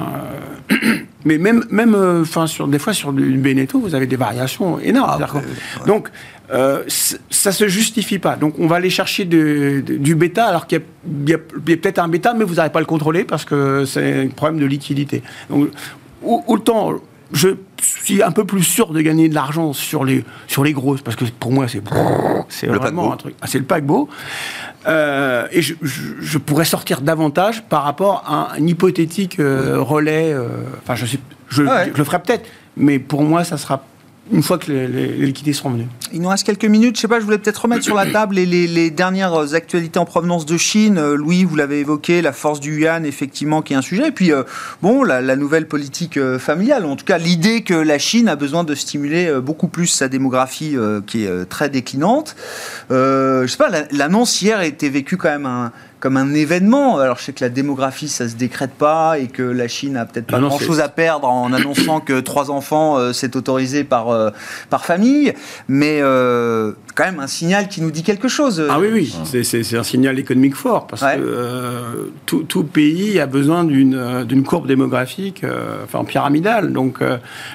[0.72, 0.76] euh,
[1.26, 4.80] mais même, même euh, enfin, sur, des fois, sur du Beneteau, vous avez des variations
[4.80, 5.24] énormes.
[5.24, 5.41] Ah, ouais,
[5.88, 6.10] Donc,
[6.54, 8.36] euh, ça se justifie pas.
[8.36, 10.82] Donc, on va aller chercher de- de- du bêta, alors qu'il
[11.28, 14.26] y a, peut-être un bêta, mais vous n'arrivez pas à le contrôler parce que c'est
[14.26, 15.24] un problème de liquidité.
[15.50, 15.70] Donc,
[16.24, 16.93] au- autant
[17.32, 17.50] je
[17.86, 21.15] suis un peu plus sûr de gagner de l'argent sur les, sur les grosses, parce
[21.15, 21.81] que pour moi, c'est
[22.49, 23.13] c'est Le vraiment paquebot.
[23.13, 23.36] un truc.
[23.41, 24.09] Ah, c'est le paquebot.
[24.88, 30.31] Euh, et je, je- je pourrais sortir davantage par rapport à un hypothétique euh, relais.
[30.33, 30.47] euh,
[30.83, 31.19] Enfin, je, sais,
[31.49, 31.91] je, Ouais.
[31.91, 32.45] je le ferai peut-être,
[32.77, 33.83] mais pour moi, ça sera
[34.32, 35.88] une fois que les, liquidités seront venues.
[36.11, 36.95] Il nous reste quelques minutes.
[36.95, 40.45] Je sais pas, je voulais peut-être remettre sur la table les, dernières actualités en provenance
[40.45, 40.97] de Chine.
[40.97, 44.07] Euh, Louis, vous l'avez évoqué, la force du yuan, effectivement, qui est un sujet.
[44.07, 44.43] Et puis, euh,
[44.82, 46.86] bon, la, nouvelle politique euh, familiale.
[46.86, 50.76] En tout cas, l'idée que la Chine a besoin de stimuler beaucoup plus sa démographie
[51.07, 52.36] qui est très déclinante.
[52.89, 55.71] je sais pas, l'annonce hier été vécue quand même un
[56.06, 56.99] comme un événement.
[56.99, 60.06] Alors je sais que la démographie, ça se décrète pas et que la Chine a
[60.06, 64.10] peut-être pas ah grand-chose à perdre en annonçant que trois enfants, euh, c'est autorisé par,
[64.10, 64.30] euh,
[64.70, 65.34] par famille,
[65.68, 68.64] mais euh, quand même un signal qui nous dit quelque chose.
[68.70, 71.18] Ah oui, oui, c'est un signal économique fort, parce ouais.
[71.18, 75.43] que tout, tout, pays a besoin d'une courbe démographique
[75.86, 76.72] enfin, pyramidale.
[76.72, 76.99] Donc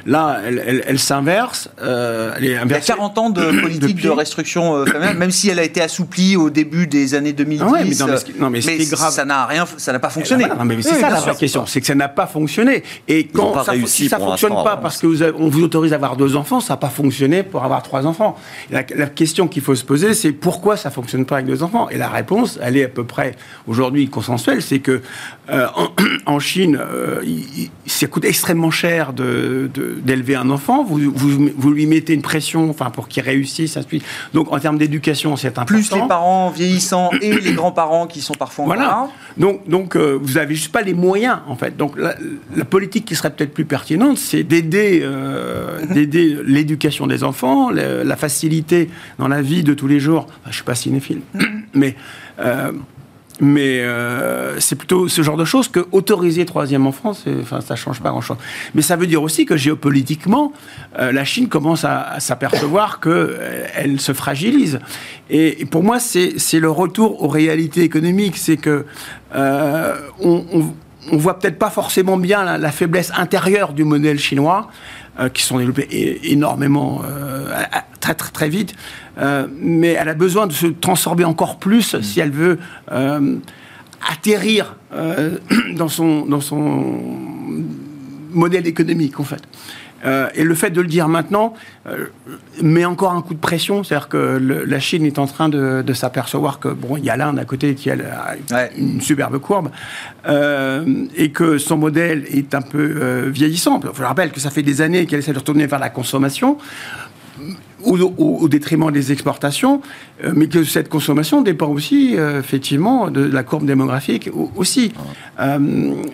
[0.07, 1.71] là, elle, elle, elle s'inverse.
[1.81, 4.05] Il y a 40 ans de politique Depuis...
[4.07, 7.65] de restriction familiale, même si elle a été assouplie au début des années 2010.
[7.65, 7.95] Ah ouais, mais
[8.40, 9.13] dans non, mais, mais grave.
[9.13, 10.47] ça n'a rien, ça n'a pas fonctionné.
[10.47, 12.83] non, mais c'est oui, ça la vraie question, c'est que ça n'a pas fonctionné.
[13.09, 15.97] Et quand ça, si ça fonctionne pas parce que vous avez, on vous autorise à
[15.97, 18.37] avoir deux enfants, ça n'a pas fonctionné pour avoir trois enfants.
[18.71, 21.89] La, la question qu'il faut se poser, c'est pourquoi ça fonctionne pas avec deux enfants?
[21.91, 23.35] Et la réponse, elle est à peu près
[23.67, 25.03] aujourd'hui consensuelle, c'est que
[25.51, 25.89] euh, en,
[26.27, 30.85] en, Chine, euh, il, ça coûte extrêmement cher d'élever de, de, un enfant.
[30.85, 34.79] Vous, vous, vous, lui mettez une pression, enfin pour qu'il réussisse, ainsi Donc en termes
[34.79, 35.75] d'éducation, c'est important.
[35.75, 38.83] Plus les parents vieillissants et les grands-parents qui sont parfois voilà.
[38.83, 39.09] Là.
[39.37, 41.77] Donc, donc euh, vous n'avez juste pas les moyens, en fait.
[41.77, 42.15] Donc, la,
[42.55, 45.81] la politique qui serait peut-être plus pertinente, c'est d'aider euh,
[46.45, 50.27] l'éducation des enfants, la, la, facilité dans la vie de tous les jours.
[50.29, 51.21] Enfin, je ne suis pas cinéphile,
[51.75, 51.97] mais
[52.39, 52.73] euh,
[53.41, 58.01] mais euh, c'est plutôt ce genre de choses que autoriser troisième enfant, enfin, ça change
[58.01, 58.37] pas grand-chose.
[58.75, 60.53] Mais ça veut dire aussi que géopolitiquement,
[60.99, 64.81] euh, la Chine commence à, s'apercevoir qu'elle euh, se fragilise.
[65.31, 68.37] Et, pour moi, c'est le retour aux réalités économiques.
[68.37, 68.85] C'est que
[69.35, 70.67] euh, on,
[71.13, 75.00] voit peut-être pas forcément bien la, faiblesse intérieure du modèle chinois, euh,
[75.35, 77.03] qui sont développés énormément
[78.01, 78.75] très très très vite.
[79.19, 82.03] Euh, mais elle a besoin de se transformer encore plus mmh.
[82.03, 82.59] si elle veut
[82.91, 83.37] euh,
[84.11, 85.39] atterrir euh,
[85.77, 87.03] dans, son, dans son
[88.31, 89.43] modèle économique, en fait.
[90.35, 91.55] Et le fait de le dire maintenant
[92.63, 95.83] met encore un coup de pression, c'est-à-dire que le, la Chine est en train de,
[95.83, 97.97] de s'apercevoir que bon, il y a l'Inde à côté qui a
[98.51, 98.71] ouais.
[98.77, 99.71] une superbe courbe
[100.27, 103.81] et que son modèle est un peu vieillissant.
[103.95, 106.59] Je rappelle que ça fait des années qu'elle essaie de retourner vers la consommation
[107.85, 109.83] au, au, au, détriment des exportations, euh,
[110.35, 114.93] mais que cette consommation dépend aussi, euh, effectivement, de la courbe démographique aussi.
[115.41, 115.59] Euh,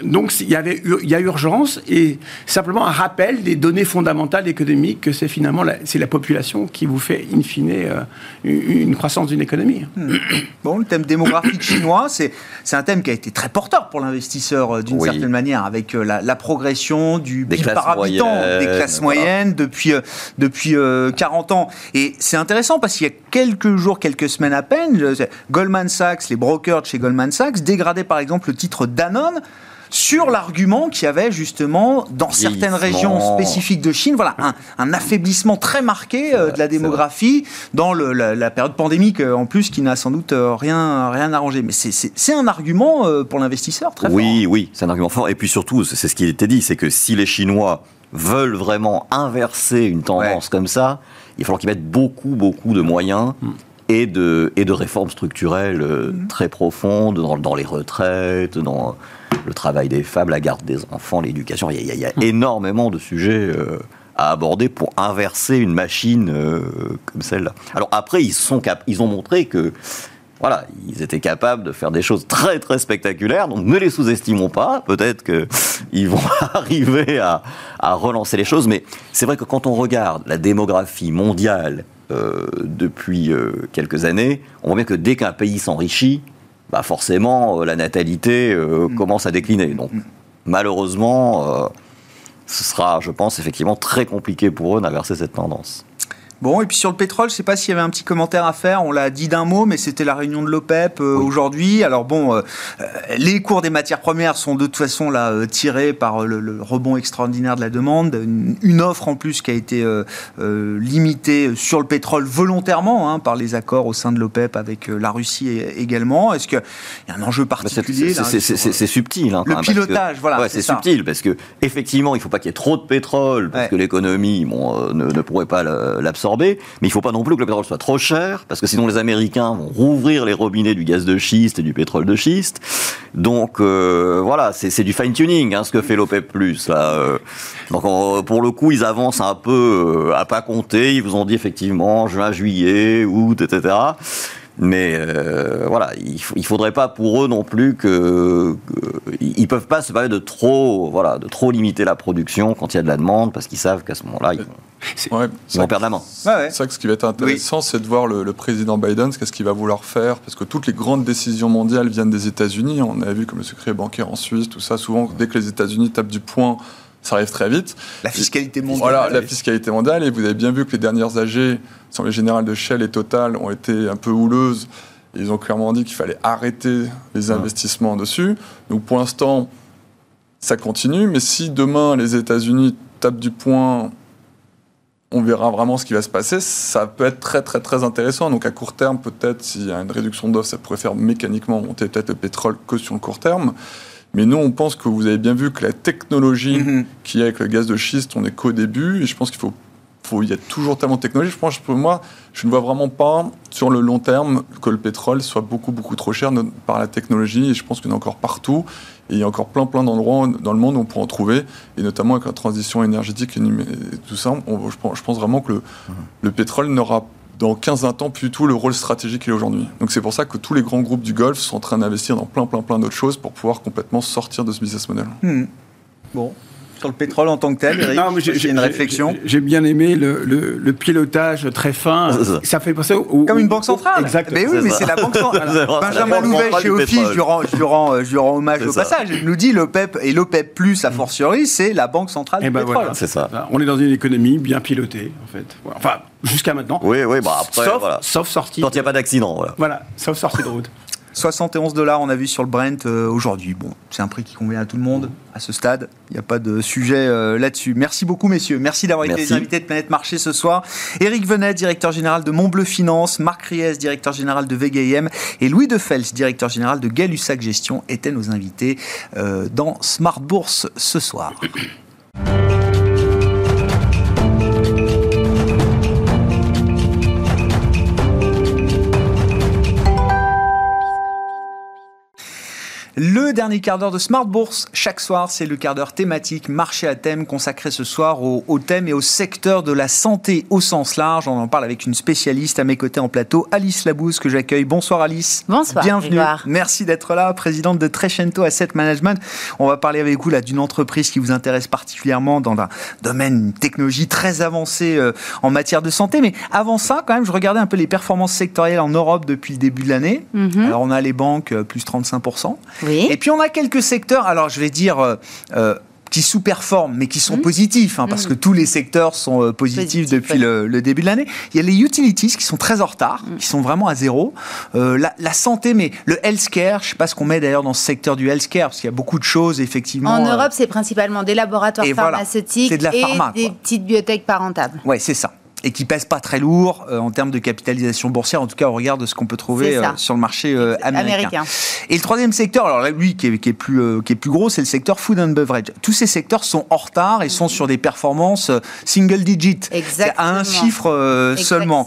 [0.02, 4.48] donc il y, avait, il y a urgence et simplement un rappel des données fondamentales
[4.48, 8.02] économiques que c'est finalement la, c'est la population qui vous fait, in fine, euh,
[8.44, 9.84] une croissance d'une économie.
[9.96, 10.14] Hmm.
[10.64, 12.32] Bon, le thème démographique chinois, c'est,
[12.64, 15.08] c'est un thème qui a été très porteur pour l'investisseur d'une oui.
[15.08, 19.92] certaine manière, avec la, la progression du PIB par habitant moyennes, des classes moyennes depuis,
[20.38, 20.74] depuis
[21.16, 21.68] 40 ans.
[21.94, 25.00] Et c'est intéressant parce qu'il y a quelques jours, quelques semaines à peine,
[25.50, 29.40] Goldman Sachs, les brokers de chez Goldman Sachs, dégradaient par exemple le titre Danone
[29.90, 34.92] sur l'argument qu'il y avait justement dans certaines régions spécifiques de Chine, voilà, un, un
[34.92, 37.44] affaiblissement très marqué euh, de la démographie
[37.74, 41.10] dans le, la, la, période pandémique euh, en plus qui n'a sans doute euh, rien,
[41.10, 41.62] rien arrangé.
[41.62, 44.22] Mais c'est un argument euh, pour l'investisseur très oui, fort.
[44.22, 45.28] Oui, oui, c'est un argument fort.
[45.28, 49.06] Et puis surtout, c'est ce qui était dit, c'est que si les Chinois veulent vraiment
[49.10, 50.50] inverser une tendance ouais.
[50.50, 51.00] comme ça,
[51.38, 53.50] il va falloir qu'ils mettent beaucoup, beaucoup de moyens mm.
[53.88, 56.28] Et, de, et de réformes structurelles mm.
[56.28, 58.96] très profondes dans, dans, les retraites, dans
[59.46, 61.70] le travail des femmes, la garde des enfants, l'éducation.
[61.70, 62.22] Il y a, il y a mm.
[62.22, 63.78] énormément de sujets euh,
[64.16, 66.60] à aborder pour inverser une machine euh,
[67.06, 67.54] comme celle-là.
[67.74, 69.72] Alors après, ils, sont cap ils ont montré que
[70.40, 74.50] voilà, ils étaient capables de faire des choses très très spectaculaires, donc ne les sous-estimons
[74.50, 76.20] pas, peut-être qu'ils vont
[76.54, 77.42] arriver à,
[77.78, 82.46] à, relancer les choses, mais c'est vrai que quand on regarde la démographie mondiale euh,
[82.62, 86.22] depuis euh, quelques années, on voit bien que dès qu'un pays s'enrichit,
[86.70, 88.94] bah forcément euh, la natalité mmh.
[88.94, 89.74] commence à décliner.
[89.74, 90.02] Donc mmh.
[90.44, 91.70] malheureusement,
[92.46, 95.85] ce sera, je pense, effectivement très compliqué pour eux d'inverser cette tendance.
[96.42, 98.04] Bon, et puis sur le pétrole, je ne sais pas s'il y avait un petit
[98.04, 98.84] commentaire à faire.
[98.84, 101.24] On l'a dit d'un mot, mais c'était la réunion de l'OPEP euh, oui.
[101.24, 101.82] aujourd'hui.
[101.82, 102.42] Alors bon, euh,
[103.16, 106.60] les cours des matières premières sont de toute façon là euh, tirés par le, le,
[106.60, 108.14] rebond extraordinaire de la demande.
[108.14, 110.04] Une, une, offre en plus qui a été euh,
[110.38, 114.88] euh, limitée sur le pétrole volontairement hein, par les accords au sein de l'OPEP avec
[114.88, 116.34] la Russie également.
[116.34, 116.60] Est-ce qu'il
[117.08, 119.34] y a un enjeu particulier C'est subtil.
[119.34, 120.40] Hein, le pilotage, que, voilà.
[120.40, 122.86] Ouais, c'est subtil parce que effectivement, il ne faut pas qu'il y ait trop de
[122.86, 123.70] pétrole parce ouais.
[123.70, 127.40] que l'économie bon, ne, ne pourrait pas l'absorber mais il faut pas non plus que
[127.40, 130.84] le pétrole soit trop cher, parce que sinon les Américains vont rouvrir les robinets du
[130.84, 132.60] gaz de schiste et du pétrole de schiste.
[133.14, 136.32] Donc euh, voilà, c'est du fine-tuning, hein, ce que fait l'OPEP+.
[136.68, 136.90] Là.
[136.92, 137.18] Euh.
[137.70, 137.82] Donc
[138.24, 142.08] pour le coup, ils avancent un peu à pas compter, ils vous ont dit effectivement
[142.08, 143.74] juin, juillet, août, etc.
[144.58, 148.56] Mais euh, voilà, il, ne faudrait pas pour eux non plus que,
[149.20, 152.78] ils peuvent pas se permettre de trop, voilà, de trop limiter la production quand il
[152.78, 154.46] y a de la demande, parce qu'ils savent qu'à ce moment-là, ils,
[155.10, 156.00] vont perdre la main.
[156.06, 159.32] C'est vrai que ce qui va être intéressant, c'est de voir le, président Biden, qu'est-ce
[159.32, 162.80] qu'il va vouloir faire, parce que toutes les grandes décisions mondiales viennent des États-Unis.
[162.80, 164.78] On a vu comme le secret bancaire en Suisse, tout ça.
[164.78, 166.56] Souvent, dès que les États-Unis tapent du poing,
[167.06, 167.76] ça arrive très vite.
[168.02, 168.80] La fiscalité mondiale.
[168.80, 170.02] Voilà, la fiscalité mondiale.
[170.02, 171.58] Et vous avez bien vu que les dernières AG,
[171.90, 174.68] sur les générales de Shell et Total, ont été un peu houleuses.
[175.14, 178.34] ils ont clairement dit qu'il fallait arrêter les investissements dessus.
[178.70, 179.48] Donc pour l'instant,
[180.40, 181.06] ça continue.
[181.06, 183.92] Mais si demain les États-Unis tapent du poing,
[185.12, 186.40] on verra vraiment ce qui va se passer.
[186.40, 188.30] Ça peut être très très très intéressant.
[188.30, 191.60] Donc à court terme, peut-être s'il y a une réduction d'offres, ça pourrait faire mécaniquement
[191.60, 193.54] monter peut-être le pétrole que sur le court terme.
[194.16, 196.86] Mais nous, on pense que vous avez bien vu que la technologie mhm.
[197.04, 199.02] qui est avec le gaz de schiste, on est qu'au début.
[199.02, 199.52] Et je pense qu'il faut,
[200.04, 201.30] faut, il y a toujours tellement de technologie.
[201.30, 202.00] Je pense, pour moi,
[202.32, 205.96] je ne vois vraiment pas sur le long terme que le pétrole soit beaucoup, beaucoup
[205.96, 206.32] trop cher
[206.64, 207.50] par la technologie.
[207.50, 208.64] Et je pense qu'il y en a encore partout.
[209.10, 211.06] Et il y a encore plein, plein d'endroits dans le monde où on peut en
[211.06, 211.42] trouver.
[211.76, 213.40] Et notamment avec la transition énergétique et
[214.08, 215.94] tout ça, je, pense vraiment que le, mhm.
[216.22, 217.04] le pétrole n'aura
[217.38, 219.66] dans 15-20 ans plus tout le rôle stratégique qu'il est aujourd'hui.
[219.80, 222.16] Donc c'est pour ça que tous les grands groupes du Golfe sont en train d'investir
[222.16, 225.06] dans plein, plein, plein d'autres choses pour pouvoir complètement sortir de ce business model.
[225.22, 225.44] Hmm.
[226.14, 226.32] Bon,
[226.78, 228.00] sur le pétrole en tant que tel, Eric?
[228.18, 229.16] J'ai une réflexion?
[229.24, 232.10] J'ai bien aimé le, le, pilotage très fin.
[232.42, 232.60] Ça.
[232.60, 234.02] fait penser au, Comme une banque centrale.
[234.02, 234.40] Exactement.
[234.40, 235.66] Mais oui, mais c'est la banque centrale.
[235.80, 237.42] Benjamin Louvet, chez Office, je lui, rends,
[238.02, 239.08] je, rends, hommage au passage.
[239.10, 242.50] Il nous dit l'OPEP et l'OPEP plus, a fortiori, c'est la banque centrale et du
[242.50, 242.76] ben pétrole.
[242.76, 243.28] Voilà, c'est ça.
[243.50, 245.46] On est dans une économie bien pilotée, en fait.
[245.74, 246.80] Enfin, jusqu'à maintenant.
[246.82, 247.98] Oui, oui, bah après, sauf, voilà.
[248.02, 248.60] sauf sortie.
[248.60, 249.34] Quand il n'y a pas d'accident.
[249.34, 249.54] Voilà.
[249.58, 250.70] voilà, sauf sortie de route.
[251.16, 253.54] 71 dollars, on a vu sur le Brent euh, aujourd'hui.
[253.54, 255.88] Bon, c'est un prix qui convient à tout le monde à ce stade.
[256.10, 257.72] Il n'y a pas de sujet euh, là-dessus.
[257.74, 258.58] Merci beaucoup, messieurs.
[258.58, 260.62] Merci d'avoir été les invités de Planète Marché ce soir.
[261.00, 265.08] Éric Venet, directeur général de Montbleu Finance, Marc Ries, directeur général de VGM,
[265.40, 268.78] et Louis Defels, directeur général de Galussac Gestion, étaient nos invités
[269.16, 271.32] euh, dans Smart Bourse ce soir.
[282.98, 286.88] Le dernier quart d'heure de Smart Bourse, chaque soir, c'est le quart d'heure thématique, marché
[286.88, 290.96] à thème, consacré ce soir au, thème et au secteur de la santé au sens
[290.96, 291.28] large.
[291.28, 294.64] On en parle avec une spécialiste à mes côtés en plateau, Alice Labouze, que j'accueille.
[294.64, 295.44] Bonsoir Alice.
[295.46, 295.84] Bonsoir.
[295.84, 296.18] Bienvenue.
[296.46, 299.20] Merci d'être là, présidente de Trecento Asset Management.
[299.58, 302.70] On va parler avec vous là d'une entreprise qui vous intéresse particulièrement dans un
[303.02, 306.22] domaine, une technologie très avancée euh, en matière de santé.
[306.22, 309.52] Mais avant ça, quand même, je regardais un peu les performances sectorielles en Europe depuis
[309.52, 310.24] le début de l'année.
[310.32, 310.64] Mhm.
[310.64, 312.56] Alors on a les banques euh, plus 35%.
[312.88, 314.98] Et puis on a quelques secteurs, alors je vais dire...
[314.98, 315.16] Euh,
[315.54, 315.74] euh,
[316.08, 317.42] qui sous-performent, mais qui sont mmh.
[317.42, 318.28] positifs, hein, parce mmh.
[318.28, 321.26] que tous les secteurs sont euh, positifs depuis le, début de l'année.
[321.52, 323.36] Il y a les utilities qui sont très en retard, mmh.
[323.38, 324.32] qui sont vraiment à zéro.
[324.72, 327.84] la, santé, mais le healthcare, je ne sais pas ce qu'on met d'ailleurs dans ce
[327.84, 330.10] secteur du healthcare, parce qu'il y a beaucoup de choses, effectivement.
[330.10, 334.80] En Europe, c'est principalement des laboratoires pharmaceutiques et des petites biotech pas rentables.
[334.84, 335.32] Ouais, c'est ça
[335.64, 338.68] et qui pèse pas très lourd euh, en termes de capitalisation boursière, en tout cas
[338.68, 341.44] au regard de ce qu'on peut trouver euh, sur le marché euh, américain.
[341.88, 344.30] Et le troisième secteur, alors là, lui qui est, qui est plus, qui est plus
[344.30, 345.72] gros, c'est le secteur food and beverage.
[345.82, 348.50] Tous ces secteurs sont en retard et sont sur des performances
[348.84, 349.60] single digit,
[350.16, 351.86] à un chiffre seulement.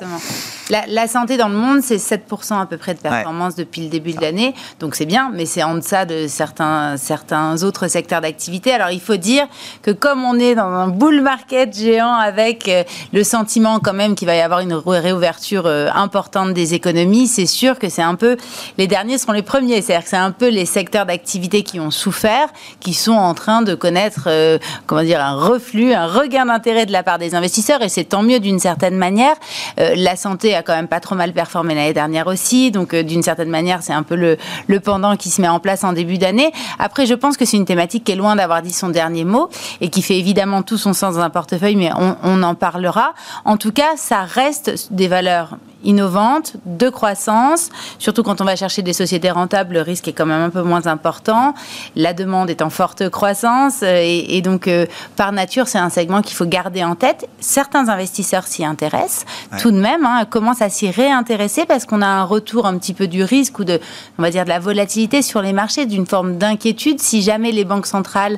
[0.69, 4.13] La, santé dans le monde, c'est 7% à peu près de performance depuis le début
[4.13, 4.53] de l'année.
[4.79, 8.71] Donc c'est bien, mais c'est en deçà de certains, certains autres secteurs d'activité.
[8.71, 9.47] Alors il faut dire
[9.81, 12.69] que comme on est dans un bull market géant avec
[13.13, 17.45] le sentiment quand même qu'il va y avoir une réouverture euh, importante des économies, c'est
[17.45, 18.37] sûr que c'est un peu
[18.77, 19.81] les derniers seront les premiers.
[19.81, 22.47] C'est-à-dire que c'est un peu les secteurs d'activité qui ont souffert,
[22.79, 26.91] qui sont en train de connaître, euh, comment dire, un reflux, un regain d'intérêt de
[26.91, 29.35] la part des investisseurs, et c'est tant mieux d'une certaine manière.
[29.79, 33.49] Euh, la santé quand même pas trop mal performé l'année dernière aussi, donc d'une certaine
[33.49, 34.37] manière, c'est un peu le,
[34.67, 36.51] le pendant qui se met en place en début d'année.
[36.77, 39.49] Après, je pense que c'est une thématique qui est loin d'avoir dit son dernier mot
[39.81, 41.91] et qui fait évidemment tout son sens dans un portefeuille, mais
[42.23, 43.13] on en parlera.
[43.45, 47.69] En tout cas, ça reste des valeurs innovantes, de croissance,
[47.99, 50.61] surtout quand on va chercher des sociétés rentables, le risque est quand même un peu
[50.61, 51.53] moins important.
[51.95, 56.21] La demande est en forte croissance euh, et, donc euh, par nature, c'est un segment
[56.21, 57.29] qu'il faut garder en tête.
[57.39, 59.25] Certains investisseurs s'y intéressent,
[59.59, 62.93] tout de même, hein, commencent à s'y réintéresser parce qu'on a un retour un petit
[62.93, 63.79] peu du risque ou de,
[64.17, 67.65] on va dire, de la volatilité sur les marchés, d'une forme d'inquiétude si jamais les
[67.65, 68.37] banques centrales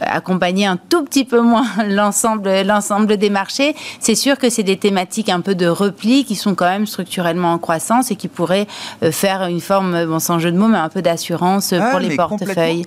[0.00, 3.74] accompagnaient un tout petit peu moins l'ensemble, l'ensemble des marchés.
[4.00, 7.52] C'est sûr que c'est des thématiques un peu de repli qui sont quand même structurellement
[7.52, 8.66] en croissance et qui pourraient
[9.02, 12.16] euh, faire une forme, bon, sans jeu de mots, mais un peu d'assurance pour les
[12.16, 12.86] portefeuilles.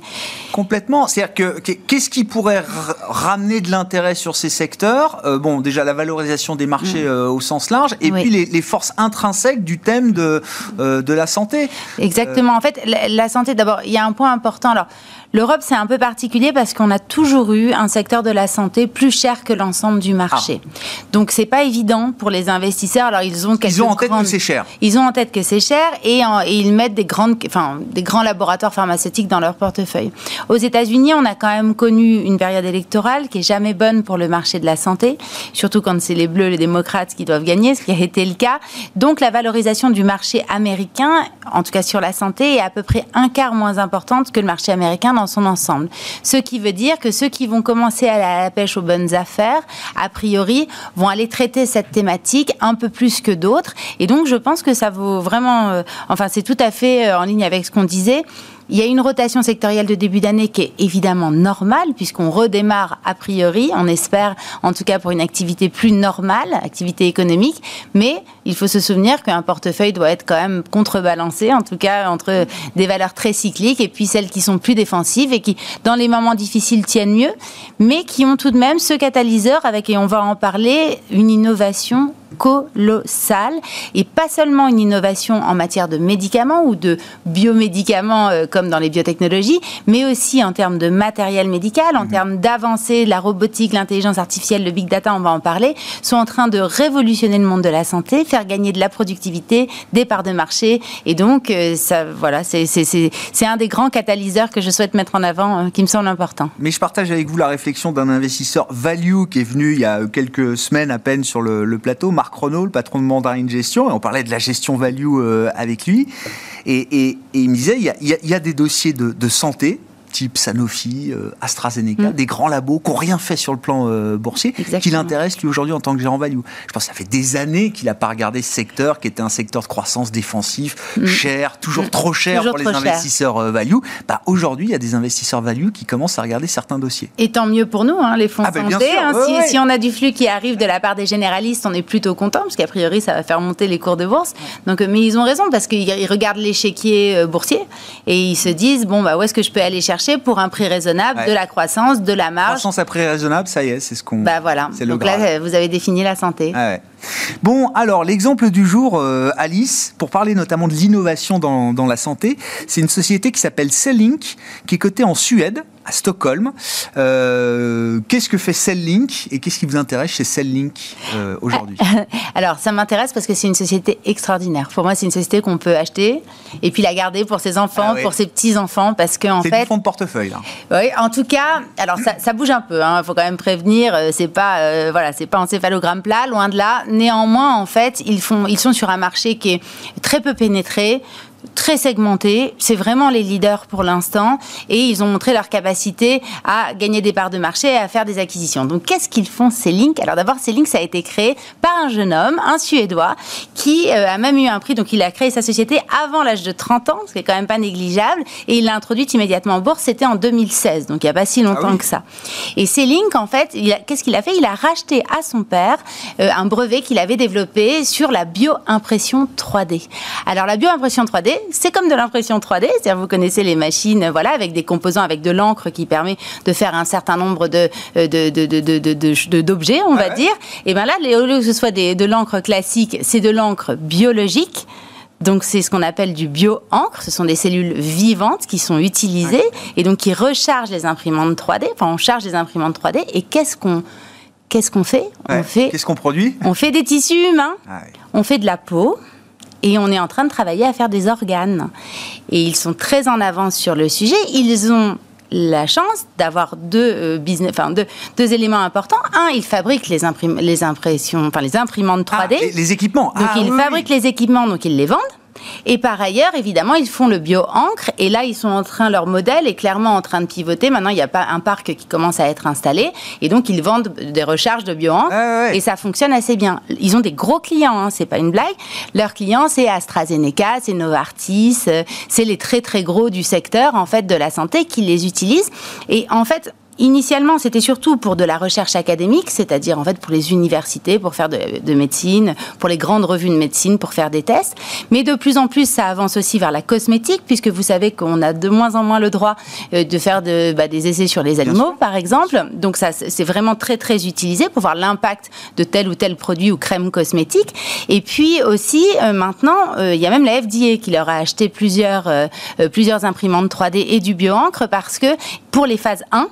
[0.52, 1.08] Complètement.
[1.08, 2.64] C'est-à-dire que qu'est-ce qui pourrait
[3.08, 5.22] ramener de l'intérêt sur ces secteurs?
[5.26, 7.08] Euh, Bon, déjà la valorisation des marchés mm.
[7.08, 10.44] euh, au sens large, et puis les, forces intrinsèques du thème de,
[10.78, 11.70] de la santé.
[11.98, 12.56] Exactement.
[12.56, 14.70] En fait, la, la santé, d'abord, il y a un point important.
[14.70, 14.86] Alors,
[15.34, 18.86] L'Europe, c'est un peu particulier parce qu'on a toujours eu un secteur de la santé
[18.86, 20.56] plus cher que l'ensemble du marché.
[20.56, 21.22] Donc, ah.
[21.22, 23.06] Donc, c'est pas évident pour les investisseurs.
[23.06, 24.66] Alors, ils ont Ils ont en tête que c'est cher.
[24.82, 28.24] Ils ont en tête que c'est cher et, ils mettent des, grandes, enfin, des grands
[28.24, 30.12] laboratoires pharmaceutiques dans leur portefeuille.
[30.50, 34.18] Aux États-Unis, on a quand même connu une période électorale qui est jamais bonne pour
[34.18, 35.20] le marché de la santé,
[35.54, 38.34] surtout quand c'est les Bleus, les démocrates qui doivent gagner, ce qui a été le
[38.34, 38.60] cas.
[38.96, 41.24] Donc, la valorisation du marché américain,
[41.54, 44.40] en tout cas sur la santé, est à peu près un quart moins importante que
[44.40, 45.90] le marché américain dans son ensemble.
[46.24, 49.62] Ce qui veut dire que ceux qui vont commencer à la pêche aux bonnes affaires,
[49.96, 53.74] a priori, vont aller traiter cette thématique un peu plus que d'autres.
[54.00, 57.20] Et donc, je pense que ça vaut vraiment, euh, enfin, c'est tout à fait euh,
[57.20, 58.24] en ligne avec ce qu'on disait.
[58.70, 63.00] Il y a une rotation sectorielle de début d'année qui est évidemment normale, puisqu'on redémarre
[63.04, 67.62] a priori, on espère en tout cas pour une activité plus normale, activité économique,
[67.94, 72.10] mais il faut se souvenir qu'un portefeuille doit être quand même contrebalancé, en tout cas
[72.10, 75.96] entre des valeurs très cycliques et puis celles qui sont plus défensives et qui, dans
[75.96, 77.32] les moments difficiles, tiennent mieux,
[77.80, 81.30] mais qui ont tout de même ce catalyseur avec, et on va en parler, une
[81.30, 83.54] innovation colossale
[83.94, 88.80] et pas seulement une innovation en matière de médicaments ou de biomédicaments euh, comme dans
[88.80, 92.10] les biotechnologies, mais aussi en termes de matériel médical, en mmh.
[92.10, 96.26] termes d'avancée, la robotique, l'intelligence artificielle, le big data, on va en parler, sont en
[96.26, 100.24] train de révolutionner le monde de la santé, faire gagner de la productivité, des parts
[100.24, 104.94] de marché et donc euh, ça voilà, c'est un des grands catalyseurs que je souhaite
[104.94, 106.50] mettre en avant euh, qui me semble important.
[106.58, 109.86] Mais je partage avec vous la réflexion d'un investisseur value qui est venu il y
[109.86, 113.90] a quelques semaines à peine sur le, plateau Marc Renault, le patron de Mandarin Gestion,
[113.90, 116.08] et on parlait de la gestion value euh, avec lui.
[116.66, 119.80] Et, il me disait, il y a, des dossiers de santé
[120.12, 122.14] type Sanofi, euh, AstraZeneca, mm.
[122.14, 125.50] des grands labos qui n'ont rien fait sur le plan euh, boursier, qui l'intéressent lui
[125.50, 126.40] aujourd'hui en tant que gérant value.
[126.68, 129.22] Je pense que ça fait des années qu'il n'a pas regardé ce secteur qui était
[129.22, 131.06] un secteur de croissance défensif, mm.
[131.06, 131.90] cher, toujours mm.
[131.90, 133.78] trop cher pour les investisseurs euh, value.
[134.08, 137.10] Bah, aujourd'hui, il y a des investisseurs value qui commencent à regarder certains dossiers.
[137.18, 138.90] Et tant mieux pour nous, hein, les fonds ah, ben, santé.
[138.98, 139.14] Hein,
[139.48, 142.16] si, on a du flux qui arrive de la part des généralistes, on est plutôt
[142.16, 144.34] content, parce qu'a priori, ça va faire monter les cours de bourse.
[144.68, 147.62] Donc, mais ils ont raison, parce qu'ils regardent l'échiquier boursier
[148.08, 150.50] et ils se disent, bon, bah, où est-ce que je peux aller chercher pour un
[150.50, 152.50] prix raisonnable, de la croissance, de la marge.
[152.50, 154.20] Croissance à prix raisonnable, ça y est, c'est ce qu'on.
[154.20, 154.70] Bah voilà.
[154.88, 156.52] Donc là, vous avez défini la santé.
[156.56, 156.78] Ah
[157.42, 161.98] bon, alors l'exemple du jour, euh, Alice, pour parler notamment de l'innovation dans, dans, la
[161.98, 162.38] santé,
[162.68, 164.38] c'est une société qui s'appelle Cellink,
[164.68, 166.52] qui est cotée en Suède à Stockholm.
[166.98, 170.74] Euh, qu'est-ce que fait Celllink et qu'est-ce qui vous intéresse chez Celllink
[171.16, 171.78] euh, aujourd'hui?
[172.36, 174.70] Alors, ça m'intéresse parce que c'est une société extraordinaire.
[174.74, 176.22] Pour moi, c'est une société qu'on peut acheter
[176.62, 179.50] et puis la garder pour ses enfants, ah pour ses petits-enfants, parce qu'en fait...
[179.50, 180.34] C'est du fonds de portefeuille,
[180.70, 183.02] Oui, en tout cas, alors ça, bouge un peu, il hein.
[183.04, 186.84] faut quand même prévenir, euh, c'est pas, voilà, c'est pas encéphalogramme plat, loin de là.
[186.88, 189.62] Néanmoins, en fait, ils, font, ils sont sur un marché qui est
[190.02, 191.02] très peu pénétré,
[191.56, 192.54] très segmenté.
[192.58, 194.40] C'est vraiment les leaders pour l'instant
[194.70, 198.06] et ils ont montré leur capacité à gagner des parts de marché et à faire
[198.06, 198.66] des acquisitions.
[198.66, 201.72] Donc, qu'est-ce qu'ils font, ces links Alors, d'abord, ces links, ça a été créé par
[201.84, 203.16] un jeune homme, un Suédois,
[203.54, 204.76] qui euh, a même eu un prix.
[204.76, 207.36] Donc, il a créé sa société avant l'âge de 30 ans, ce qui est quand
[207.36, 209.82] même pas négligeable, et il l'a introduite immédiatement en bourse.
[209.82, 212.04] C'était en 2016, donc il n'y a pas si longtemps ah que ça.
[212.58, 214.36] Et ces links, en fait, qu'est-ce qu'il a fait?
[214.38, 215.78] Il a racheté à son père
[216.20, 219.88] euh, un brevet qu'il avait développé sur la bio-impression 3D.
[220.26, 224.32] Alors, la bio-impression 3D, c'est comme de l'impression 3D, c'est-à-dire vous connaissez les machines, voilà,
[224.32, 229.42] avec des composants, avec de l'encre qui permet de faire un certain nombre de, euh,
[229.42, 230.32] d'objets, on va dire.
[230.66, 234.68] Et bien là, au lieu que ce soit de l'encre classique, c'est de l'encre biologique.
[235.22, 239.44] Donc c'est ce qu'on appelle du bio-encre, ce sont des cellules vivantes qui sont utilisées
[239.78, 241.68] et donc qui rechargent les imprimantes 3D.
[241.74, 243.84] Enfin, on charge les imprimantes 3D et qu'est-ce qu'on
[244.50, 245.06] qu'est-ce qu'on fait?
[245.30, 246.36] On fait Qu'est-ce qu'on produit?
[246.44, 247.56] On fait des tissus humains.
[247.70, 247.82] Ah
[248.14, 248.98] on fait de la peau,
[249.64, 251.70] et on est en train de travailler à faire des organes.
[252.30, 254.16] Et ils sont très en avance sur le sujet.
[254.34, 254.98] Ils ont
[255.32, 257.86] la chance d'avoir deux, business, enfin deux,
[258.18, 258.98] deux, éléments importants.
[259.14, 260.00] Un, ils fabriquent les,
[260.40, 262.38] les impressions, enfin les imprimantes 3D.
[262.42, 263.14] Ah, les, équipements.
[263.16, 265.00] Donc ah, ils fabriquent les équipements, donc ils les vendent.
[265.66, 267.92] Et par ailleurs, évidemment, ils font le bio-encre.
[267.98, 270.70] Et là, ils sont en train, leur modèle est clairement en train de pivoter.
[270.70, 272.92] Maintenant, il n'y a pas un parc qui commence à être installé.
[273.22, 275.54] Et donc, ils vendent des recharges de bio-encre.
[275.54, 276.62] Et ça fonctionne assez bien.
[276.80, 278.56] Ils ont des gros clients, hein, c'est pas une blague.
[278.94, 283.86] Leurs clients, c'est AstraZeneca, c'est Novartis, euh, c'est les très très gros du secteur, en
[283.86, 285.50] fait, de la santé qui les utilisent.
[285.90, 290.12] Et en fait, Initialement, c'était surtout pour de la recherche académique, c'est-à-dire en fait pour
[290.12, 294.24] les universités, pour faire de, médecine, pour les grandes revues de médecine, pour faire des
[294.24, 294.58] tests.
[294.90, 298.24] Mais de plus en plus, ça avance aussi vers la cosmétique, puisque vous savez qu'on
[298.24, 299.36] a de moins en moins le droit
[299.76, 302.48] euh, de faire de, bah, des essais sur les animaux, par exemple.
[302.52, 306.52] Donc ça, c'est vraiment très très utilisé pour voir l'impact de tel ou tel produit
[306.52, 307.54] ou crème cosmétique.
[307.90, 311.18] Et puis aussi, euh, maintenant, euh, il y a même la FDA qui leur a
[311.18, 312.12] acheté plusieurs
[312.72, 315.16] plusieurs imprimantes 3D et du bioencre parce que
[315.52, 316.28] pour les phases 1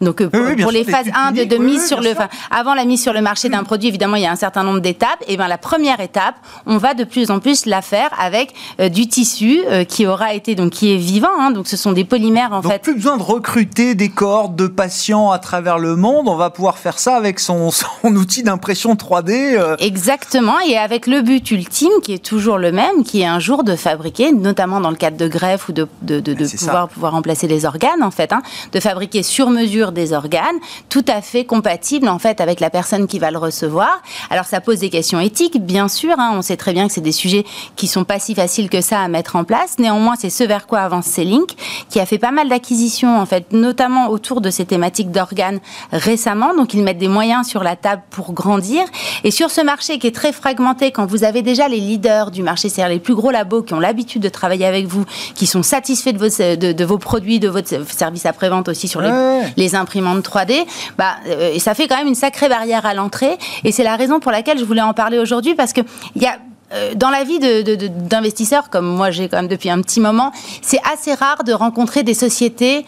[0.00, 2.12] donc euh, pour, les phases 1 de, mise sur le,
[2.50, 4.80] avant la mise sur le marché d'un produit, évidemment, il y a un certain nombre
[4.80, 5.24] d'étapes.
[5.26, 6.34] Et ben la première étape,
[6.66, 10.34] on va de plus en plus la faire avec euh, du tissu euh, qui aura
[10.34, 11.28] été donc qui est vivant.
[11.40, 12.82] Hein, donc ce sont des polymères en donc, fait.
[12.82, 16.28] Plus besoin de recruter des cohortes de patients à travers le monde.
[16.28, 19.76] On va pouvoir faire ça avec son, son outil d'impression 3D.
[19.78, 20.60] Exactement.
[20.68, 23.74] Et avec le but ultime qui est toujours le même, qui est un jour de
[23.76, 27.46] fabriquer, notamment dans le cadre de greffe ou de, de, de, de pouvoir pouvoir remplacer
[27.46, 28.42] les organes en fait, hein,
[28.72, 30.56] de fabriquer sur mesure des organes,
[30.88, 34.02] tout à fait compatible en fait avec la personne qui va le recevoir.
[34.30, 36.14] Alors ça pose des questions éthiques, bien sûr.
[36.18, 36.32] Hein.
[36.34, 37.44] on sait très bien que c'est des sujets
[37.76, 39.78] qui sont pas si faciles que ça à mettre en place.
[39.78, 41.50] Néanmoins, c'est ce vers quoi avance C-Link,
[41.88, 45.60] qui a fait pas mal d'acquisitions en fait, notamment autour de ces thématiques d'organes
[45.92, 46.54] récemment.
[46.54, 48.84] Donc ils mettent des moyens sur la table pour grandir.
[49.24, 52.42] Et sur ce marché qui est très fragmenté, quand vous avez déjà les leaders du
[52.42, 55.62] marché, c'est-à-dire les plus gros labos qui ont l'habitude de travailler avec vous, qui sont
[55.62, 59.10] satisfaits de vos, de, vos produits, de votre service après-vente aussi sur les,
[59.56, 60.64] les imprimante 3D,
[60.98, 63.38] bah, euh, ça fait quand même une sacrée barrière à l'entrée.
[63.64, 65.80] Et c'est la raison pour laquelle je voulais en parler aujourd'hui, parce que
[66.14, 66.38] il y a
[66.72, 70.80] euh, dans la vie d'investisseurs, comme moi j'ai quand même depuis un petit moment, c'est
[70.92, 72.84] assez rare de rencontrer des sociétés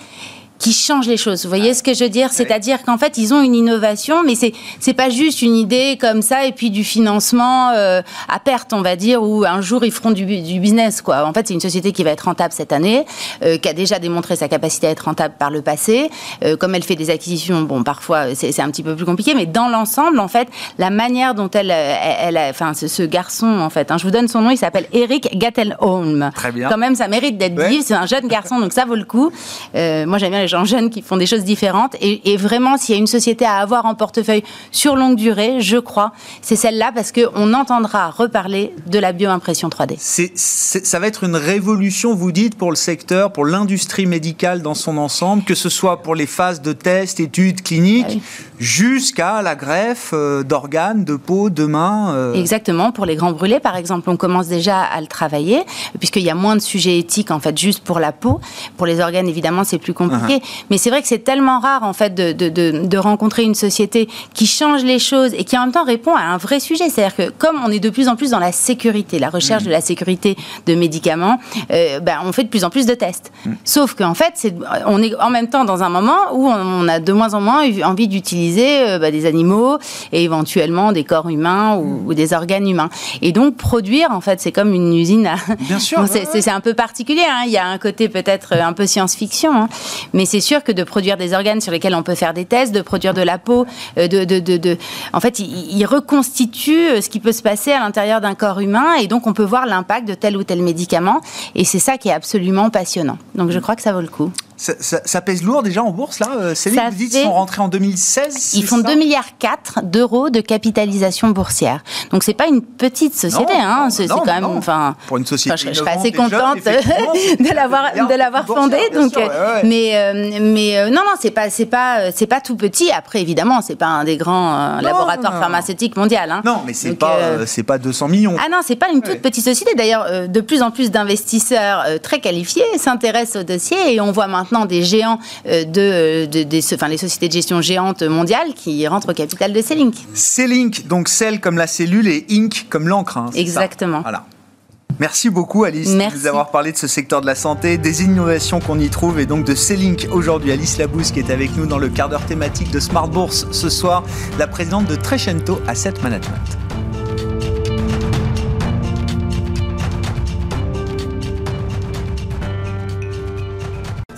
[0.58, 1.44] qui change les choses.
[1.44, 2.30] Vous voyez ce que je veux dire?
[2.32, 6.22] C'est-à-dire qu'en fait, ils ont une innovation, mais c'est c'est pas juste une idée comme
[6.22, 9.92] ça et puis du financement euh, à perte, on va dire, ou un jour ils
[9.92, 11.24] feront du, du business quoi.
[11.24, 13.04] En fait, c'est une société qui va être rentable cette année,
[13.44, 16.10] euh, qui a déjà démontré sa capacité à être rentable par le passé.
[16.44, 19.46] Euh, comme elle fait des acquisitions, bon, parfois c'est un petit peu plus compliqué, mais
[19.46, 20.48] dans l'ensemble, en fait,
[20.78, 24.10] la manière dont elle, elle, elle enfin, ce, ce, garçon, en fait, hein, je vous
[24.10, 26.30] donne son nom, il s'appelle Eric Gattelholm.
[26.34, 26.68] Très bien.
[26.68, 27.82] Quand même, ça mérite d'être dit.
[27.82, 29.30] C'est un jeune garçon, donc ça vaut le coup.
[29.74, 31.96] moi, j'aime bien les gens jeunes qui font des choses différentes.
[32.00, 34.42] Et, vraiment, s'il y a une société à avoir en portefeuille
[34.72, 39.96] sur longue durée, je crois, c'est celle-là parce qu'on entendra reparler de la bioimpression 3D.
[39.98, 44.74] C'est, ça va être une révolution, vous dites, pour le secteur, pour l'industrie médicale dans
[44.74, 49.54] son ensemble, que ce soit pour les phases de tests, études cliniques, ah jusqu'à la
[49.54, 52.12] greffe euh, d'organes, de peau, de mains.
[52.14, 52.34] Euh.
[52.34, 52.92] Exactement.
[52.92, 55.62] Pour les grands brûlés, par exemple, on commence déjà à le travailler,
[55.98, 58.40] puisqu'il y a moins de sujets éthiques, en fait, juste pour la peau.
[58.76, 60.37] Pour les organes, évidemment, c'est plus compliqué.
[60.70, 63.54] Mais c'est vrai que c'est tellement rare, en fait, de, de, de, de, rencontrer une
[63.54, 66.88] société qui change les choses et qui, en même temps, répond à un vrai sujet.
[66.88, 69.70] C'est-à-dire que, comme on est de plus en plus dans la sécurité, la recherche de
[69.70, 70.36] la sécurité
[70.66, 71.38] de médicaments,
[71.70, 73.32] euh, ben, on fait de plus en plus de tests.
[73.44, 73.52] Mm.
[73.64, 74.54] Sauf qu'en fait, c'est,
[74.86, 77.62] on est en même temps dans un moment où on a de moins en moins
[77.84, 79.78] envie d'utiliser euh, bah, des animaux
[80.12, 82.90] et éventuellement des corps humains ou, des organes humains.
[83.22, 85.36] Et donc, produire, en fait, c'est comme une usine à...
[85.60, 86.04] Bien sûr.
[86.08, 87.24] c'est, un peu particulier.
[87.28, 87.42] Hein.
[87.46, 89.52] Il y a un côté peut-être un peu science-fiction.
[89.52, 89.68] Hein.
[90.12, 92.72] Mais c'est sûr que de produire des organes sur lesquels on peut faire des tests,
[92.72, 93.66] de produire de la peau,
[93.96, 94.76] euh, de, de, de,
[95.12, 98.94] en fait, il, reconstitue euh, ce qui peut se passer à l'intérieur d'un corps humain
[99.00, 101.20] et donc on peut voir l'impact de tel ou tel médicament.
[101.54, 103.18] Et c'est ça qui est absolument passionnant.
[103.34, 104.30] Donc je crois que ça vaut le coup.
[104.58, 107.68] Ça, pèse lourd déjà en bourse là euh, Céline, vous dites qu'ils sont rentrés en
[107.68, 111.84] 2016 Ils font 2 milliards 4 d'euros de capitalisation boursière.
[112.10, 113.88] Donc c'est pas une petite société, hein.
[113.90, 114.44] c'est quand même.
[114.44, 115.56] Enfin, pour une société.
[115.56, 118.90] je, serais assez contente de l'avoir de l'avoir fondée.
[118.92, 122.90] Donc, euh, mais euh, mais non non c'est pas c'est pas c'est pas tout petit.
[122.90, 126.18] Après évidemment c'est pas un des grands laboratoires pharmaceutiques mondiaux.
[126.28, 126.42] Hein.
[126.44, 127.16] Non mais c'est pas
[127.66, 128.36] pas 200 millions.
[128.44, 129.74] Ah non c'est pas une toute petite société.
[129.76, 134.47] D'ailleurs de plus en plus d'investisseurs très qualifiés s'intéressent au dossier et on voit maintenant
[134.68, 139.14] des géants euh, de, de, enfin, les sociétés de gestion géantes mondiales qui rentrent au
[139.14, 139.94] capital de C-Link.
[140.14, 143.18] C-Link, donc celle comme la cellule et Inc comme l'encre.
[143.18, 144.00] Hein, Exactement.
[144.02, 144.24] Voilà.
[145.00, 146.16] Merci beaucoup Alice Merci.
[146.16, 149.20] de nous avoir parlé de ce secteur de la santé, des innovations qu'on y trouve
[149.20, 150.50] et donc de C-Link aujourd'hui.
[150.50, 153.68] Alice Labousse qui est avec nous dans le quart d'heure thématique de Smart Bourse ce
[153.68, 154.02] soir,
[154.38, 156.67] la présidente de Trecento Asset Management.